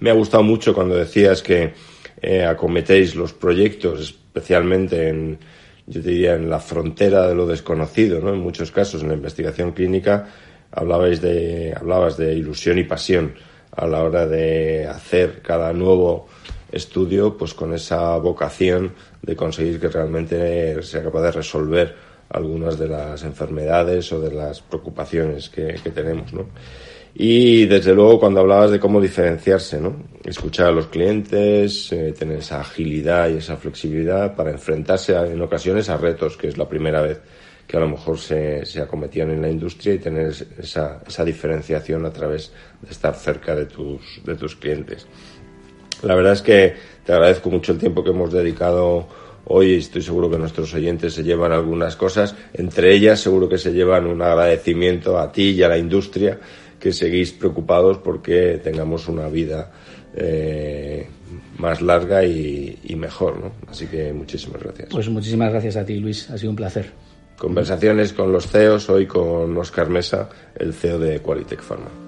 [0.00, 1.72] Me ha gustado mucho cuando decías que
[2.20, 5.38] eh, acometéis los proyectos, especialmente en,
[5.86, 8.30] yo diría, en la frontera de lo desconocido, ¿no?
[8.30, 10.28] En muchos casos, en la investigación clínica,
[10.72, 13.34] hablabais de, hablabas de ilusión y pasión
[13.72, 16.28] a la hora de hacer cada nuevo
[16.70, 21.94] estudio, pues con esa vocación de conseguir que realmente sea capaz de resolver
[22.30, 26.46] algunas de las enfermedades o de las preocupaciones que, tenemos, ¿no?
[27.16, 29.94] Y desde luego cuando hablabas de cómo diferenciarse, ¿no?
[30.24, 35.88] Escuchar a los clientes, eh, tener esa agilidad y esa flexibilidad para enfrentarse en ocasiones
[35.88, 37.20] a retos, que es la primera vez
[37.68, 42.04] que a lo mejor se, se acometían en la industria y tener esa, esa diferenciación
[42.04, 42.52] a través
[42.82, 45.06] de estar cerca de tus, de tus clientes.
[46.02, 46.74] La verdad es que
[47.06, 49.06] te agradezco mucho el tiempo que hemos dedicado
[49.44, 49.76] hoy.
[49.76, 52.34] Estoy seguro que nuestros oyentes se llevan algunas cosas.
[52.52, 56.38] Entre ellas, seguro que se llevan un agradecimiento a ti y a la industria
[56.84, 59.72] que seguís preocupados porque tengamos una vida
[60.14, 61.08] eh,
[61.56, 63.40] más larga y, y, mejor.
[63.40, 63.52] ¿no?
[63.70, 64.90] Así que muchísimas gracias.
[64.90, 66.28] Pues muchísimas gracias a ti, Luis.
[66.28, 66.92] Ha sido un placer.
[67.38, 72.03] Conversaciones con los CEOs, hoy con Oscar Mesa, el CEO de Qualitec Pharma.